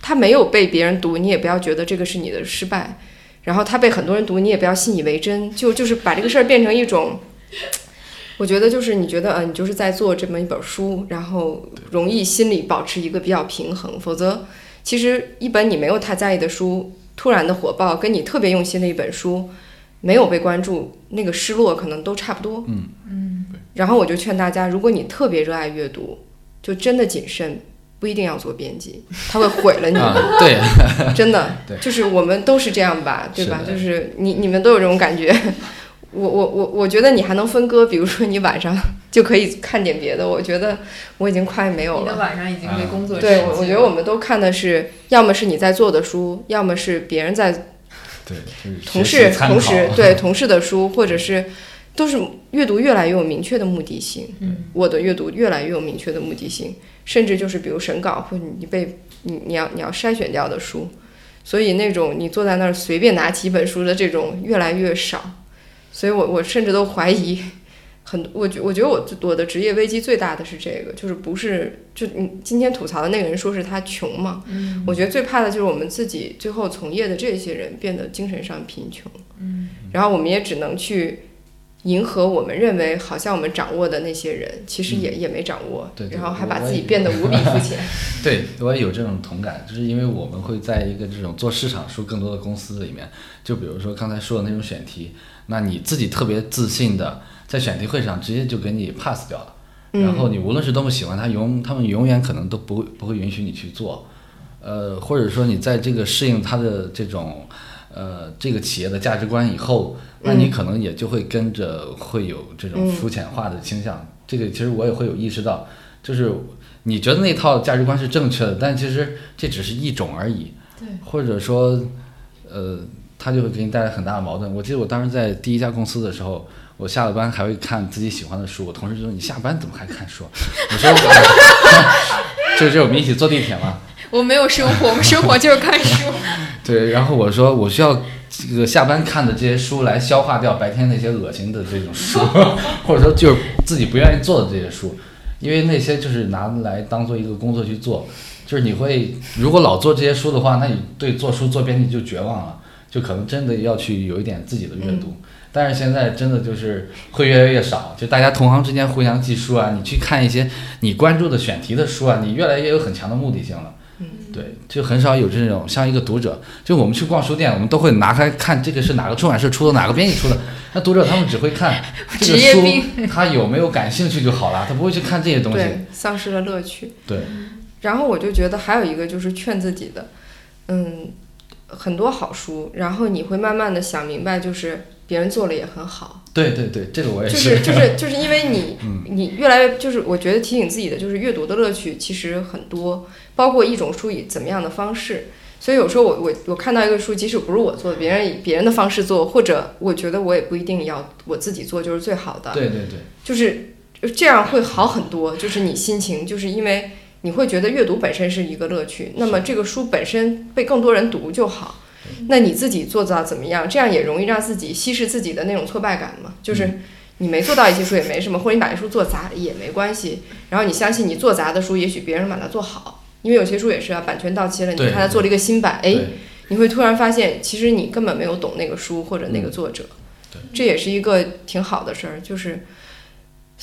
[0.00, 2.98] 他没有被别人读，你也不要觉得这个是你的失败。
[3.44, 7.18] 然后他被很多人读，你也不要信以为真，就就是把这个事儿变成一种，
[8.36, 14.46] 我觉得就是你觉得，嗯、你就是在做这么一本书，然后容易心里保持一个比较平衡，否则
[14.84, 19.48] 其实一本你没有太在意的书，突然的火爆，跟你特别用心的一本书
[20.00, 22.64] 没有被关注，那个失落可能都差不多。
[22.68, 23.46] 嗯嗯。
[23.74, 26.18] 然后我就劝大家，如果你特别热爱阅读，
[26.62, 27.60] 就真的谨慎，
[27.98, 29.96] 不一定要做编辑， 他会毁了你。
[29.96, 30.58] 啊，对，
[31.14, 33.60] 真的， 就是我们都是这样吧，对吧？
[33.64, 35.34] 是就是你你们都有这种感觉。
[36.10, 38.76] 我我我我觉得你还能分割，比如说你晚上
[39.12, 40.28] 就可以看点别的。
[40.28, 40.78] 我觉得
[41.18, 42.18] 我已经快没有你的了。
[42.18, 47.52] 晚上已经被工作对，我我觉得我们都看的是，要么是你在做的书，要么是别人在
[48.26, 48.36] 对，
[48.86, 51.44] 同事同时对 同事的书，或者是
[51.94, 52.18] 都是
[52.52, 54.34] 阅读越来越有明确的目的性。
[54.40, 60.88] 嗯，我的阅读越来越有明确的目的性，甚至就是比如审稿或者你被你你要你要筛选掉的书，
[61.44, 65.22] 所以那种你坐在那儿随便拿起一本书的这种越来越少。
[65.92, 67.38] 所以我我甚至都怀疑。
[68.12, 79.10] 很，我觉我觉得我我的职业危机最大的是这个，就是不是就你今天吐槽的那个人说是他穷嘛，嗯我觉得最怕的就是我们自己最后从业的这些人变得精神上贫穷，
[79.40, 81.20] 嗯，然后我们也只能去
[81.84, 87.78] 迎合我们认为好像我们掌握的那些人，其实也、也没掌握，对对然后还把自己变得无比肤浅，
[88.22, 93.08] 对，我也有这种同感，就是因为我们会在一个这种做市场书更多的公司里面，
[93.42, 95.12] 就比如说刚才说的那种选题，
[95.46, 97.22] 那你自己特别自信的
[97.52, 99.52] 在选题会上直接就给你 pass 掉了，
[99.90, 104.06] 然后你无论是多么喜欢他，永他们永远可能都不会不会允许你去做，
[104.62, 107.46] 呃，或者说你在这个适应他的这种
[107.94, 114.06] 呃这个企业的价值观以后，那你可能也就会跟着会有这种肤浅化的倾向。
[114.26, 115.68] 这个其实我也会有意识到，
[116.02, 116.32] 就是
[116.84, 120.52] 你觉得那套价值观是正确的，但其实这只是一种而已。
[120.80, 121.78] 对，或者说，
[122.50, 122.78] 呃，
[123.18, 124.54] 他就会给你带来很大的矛盾。
[124.54, 130.24] 我记得我当时在第一家公司的时候，我下了班还会看自己喜欢的书，我同事就说：“你下班怎么还看书？”
[130.70, 130.92] 我说
[132.58, 133.78] ：“就就我们一起坐地铁嘛。”
[134.10, 136.12] 我没有生活，我们生活就是看书。
[136.64, 142.18] 对，然后我说我需要这个下班看的这些书来消化掉白天那些恶心的这种书，
[142.84, 144.98] 或者说就是自己不愿意做的这些书，
[145.40, 148.06] 因为那些就是拿来当做一个工作去做，
[148.46, 152.58] 就是你会如果老做这些书的话，那你对做书做编辑就绝望了，
[152.90, 155.16] 就可能真的要去有一点自己的阅读。
[155.52, 160.50] 但是现在真的就是会越来越少，就大家同行之间互相寄书啊，你去看一些
[160.80, 163.74] 你关注的选题的书啊，你越来越有很强的目的性了。
[164.32, 170.38] 对，就很少有这种像一个读者，就我们去逛书店，我们都会拿开看这个是哪个出版社出的，哪个编辑出的。
[170.72, 171.84] 那读者他们只会看
[172.18, 175.58] 这个书病， 他有没有感兴趣就好了，他不会去看这些东西。
[175.58, 176.94] 对，丧失了乐趣。
[177.06, 177.18] 对，
[177.82, 180.08] 然后我就觉得还有一个就是劝自己的，
[180.68, 181.10] 嗯，
[181.66, 187.62] 很多好书，然后你会慢慢的想明白，就是别人做了也很好，对对对，这个我也就是是。
[187.62, 195.28] 就是就是因为你 嗯你越来越就是我觉得提醒自己的就是阅读的乐趣其实很多，包括一种书以怎么样的方式。
[195.60, 203.74] 所以有时候我我我看到一个书，即使不是我做的，别人以别人的方式做，或者我觉得我也不一定要我自己做就是最好的，对对对，就是
[204.12, 205.36] 这样会好很多。
[205.36, 206.90] 就是你心情，就是因为
[207.20, 211.76] 你会觉得阅读本身是一个乐趣，那么这个书本身被更多人读就好。
[212.28, 213.68] 那你自己做到怎么样？
[213.68, 216.34] 这样也容易让自己稀释自己的那种挫败感嘛。
[216.42, 216.80] 就是
[217.18, 220.22] 你没做到一些书也没什么，或者你把这书做砸也没关系。
[220.50, 225.96] 然后你相信你做砸的书，也许别人把它做好，因为有些书也是啊，版权到期了，你对看他做了一个新版，哎，
[226.48, 229.84] 你会突然发现，其实你根本没有懂那个书或者那个作者，
[230.32, 232.64] 对这也是一个挺好的事儿，就是。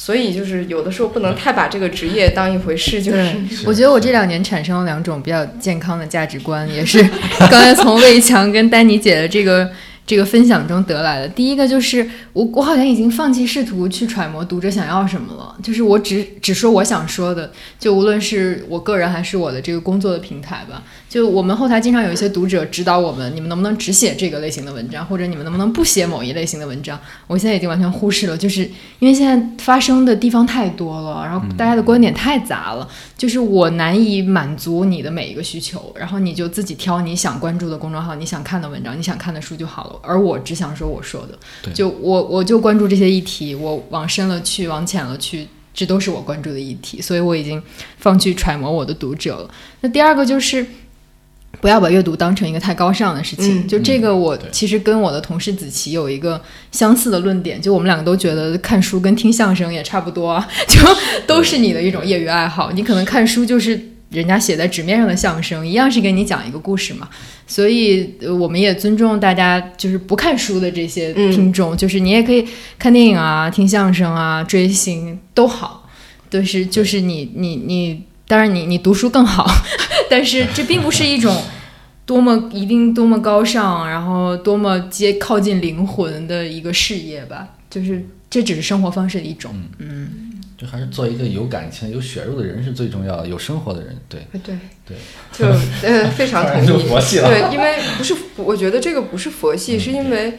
[0.02, 7.04] 所以就是有的时候不能太把这个职业当一回事，就是是 我觉得我这两年产生了两种比较健康的价值观，也是
[7.52, 9.70] 刚才从魏强跟丹妮姐的这个
[10.08, 11.28] 这个分享中得来的。
[11.28, 20.82] 第一个就是我，我好像已经放弃试图去揣摩读者想要什么了，就是我只只说我想说的，就无论是我个人还是我的这个工作的平台吧。
[21.10, 27.00] 就我们后台经常有一些读者指导我们，你们能不能只写这个类型的文章，或者你们能不能不写某一类型的文章？
[27.26, 28.62] 我现在已经完全忽视了，就是
[29.00, 32.88] 因为现在发生的地方太多了，然后大家的观点太杂了，
[33.18, 40.00] 就是我难以满足你的每一个需求，然后你就自己挑你想关注的公众号、你想看的文章、你想看的书就好了。
[40.04, 47.60] 而我只想说我说的，就我我就关注这些议题，我往深了去，往浅了去，这都是我关注的议题，所以我已经
[47.98, 49.50] 放弃揣摩我的读者了。
[49.82, 50.64] 那第二个就是。
[51.62, 53.68] 不要把阅读当成一个太高尚的事情。
[53.68, 56.42] 就这个，我其实跟我的同事子琪有一个
[56.72, 60.80] 相似的论点，就我们两个都觉得看书跟听相声也差不多， 就
[61.28, 62.72] 都是你的一种业余爱好。
[62.72, 63.80] 你可能看书就是
[64.10, 67.08] 人家写在纸面上的相声，一样是给你讲一个故事嘛。
[67.46, 72.48] 所以我们也尊重大家，就是不看书的这些听众，就是你也可以
[72.78, 75.90] 看电影啊、听相声啊、追星都好，
[76.30, 78.04] 都是就是你你你。
[78.30, 79.50] 当然，你你读书更好，
[80.08, 81.36] 但是这并不是一种
[82.06, 87.48] 多么一定多么高尚，然后多么接靠近灵魂的一个事业吧。
[87.72, 90.10] 就是这只是生活方式的一种，嗯，
[90.56, 93.98] 就还是做一个有感情、有血肉的人是最重要的，有生活的人。
[94.08, 94.56] 对对
[94.88, 94.98] 对，
[95.34, 95.48] 就
[95.88, 96.84] 呃非常同意。
[97.18, 100.38] 对，因为不是，我觉得这个不是佛系，是因为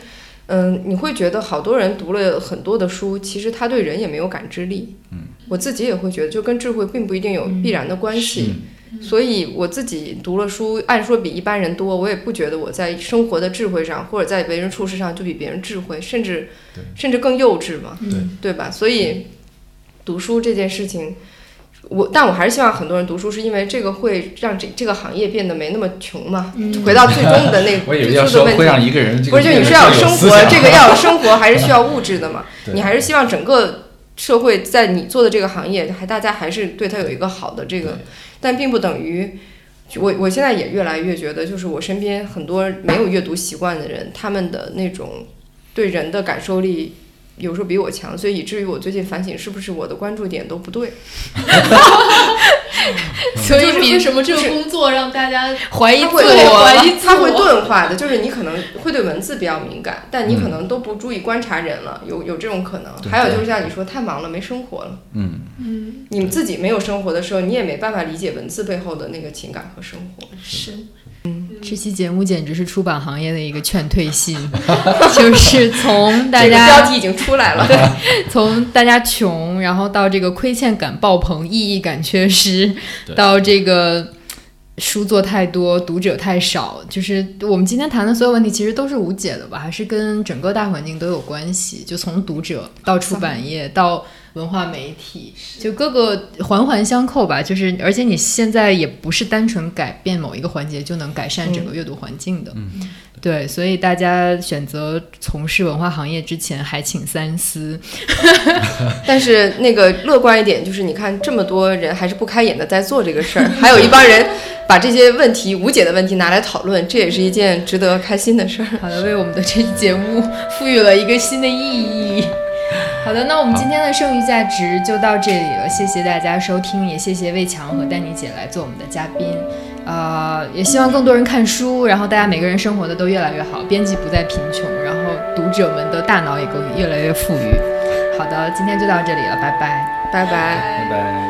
[0.50, 4.96] 嗯，你会觉得好多人读了很多的书，其实他对人也没有感知力。
[5.12, 5.18] 嗯。
[5.48, 8.54] 我自己也会觉得，就跟智慧并不一定有必然的关系，
[9.00, 16.50] 所以我自己读了书，按说比一般人多，我也不觉得我在生活的智慧上或者在为人处事上就比别人智慧，甚至
[16.94, 18.70] 甚至更幼稚嘛，对对吧？
[18.70, 19.26] 所以
[20.04, 21.16] 读书这件事情，
[21.88, 26.52] 我但我还是希望很多人读书，是因为这个会让这这个行业变得没那么穷嘛。
[26.84, 32.44] 回到最终的那 我以为要说会让一个人不是就你是要有生活，这个要有 生活还是需要物质的嘛？
[32.74, 33.86] 你还是希望整个。
[34.16, 37.96] 社会在你做的这个行业，还大家还是对他有一个好的这个，
[38.38, 39.38] 但并不等于
[39.96, 45.26] 我我现在也越来越觉得，就是我身边很多没有阅读习惯的人，他们的那种
[45.72, 46.96] 对人的感受力。
[47.40, 50.92] 有时候比我强，所以以至于我最近反省，是不是我的关注点都不对？
[53.36, 56.64] 所以为什么这个工作让大家怀疑自我？
[56.64, 62.92] 怀疑它会钝化的，就是你可能会对文字比较敏感，但你可能都不注意观察人了，有有这种可能。
[63.10, 64.98] 还有就是像你说，太忙了，没生活了。
[65.14, 70.26] 嗯嗯，你们自己没有生活的时候，你也没办法理解文字背后的那个情感和生活。
[70.42, 70.72] 是。
[71.24, 74.38] 嗯，这期节目简直是出版行业的一个劝退信，
[75.14, 77.76] 就是从大家标题已经出来了，对，
[78.30, 82.74] 从大家穷，然后到这个亏欠感爆棚、意义感缺失，
[83.14, 84.14] 到这个
[84.78, 89.58] 书做太多、读者太少，就是我们今天谈的所有问题，其实都是无解的吧？
[89.58, 91.84] 还是跟整个大环境都有关系？
[91.86, 94.04] 就从读者到出版业到。
[94.34, 102.88] 文化媒体就各个环环相扣吧，就是而且你现在也不是单纯改变某一个环节就能改善整个阅读环境的，嗯，
[103.20, 107.78] 对，所以大家选择从事文化行业之前还请三思。
[109.06, 114.24] 但是那个乐观一点，就是你看这么多人还是不开眼的在做这个事儿， 还有一帮人
[114.68, 118.68] 把这些问题无解的问题拿来讨论，这也是一件值得开心的事儿。
[118.80, 120.22] 好的，为我们的这期节目
[120.58, 122.24] 赋予了一个新的意义。
[123.04, 129.26] 好的，那我们今天的剩余价值就到这里了，谢谢大家收听，也谢谢魏强和丹妮姐来做我们的嘉宾，
[129.86, 135.00] 呃，也希望更多人看书，然后大家每个人生活的都越来越好，编辑不再贫穷，然后
[135.34, 137.54] 读者们的大脑也更越来越富裕。
[138.18, 141.29] 好的，今天就到这里了，拜拜，拜拜，拜拜。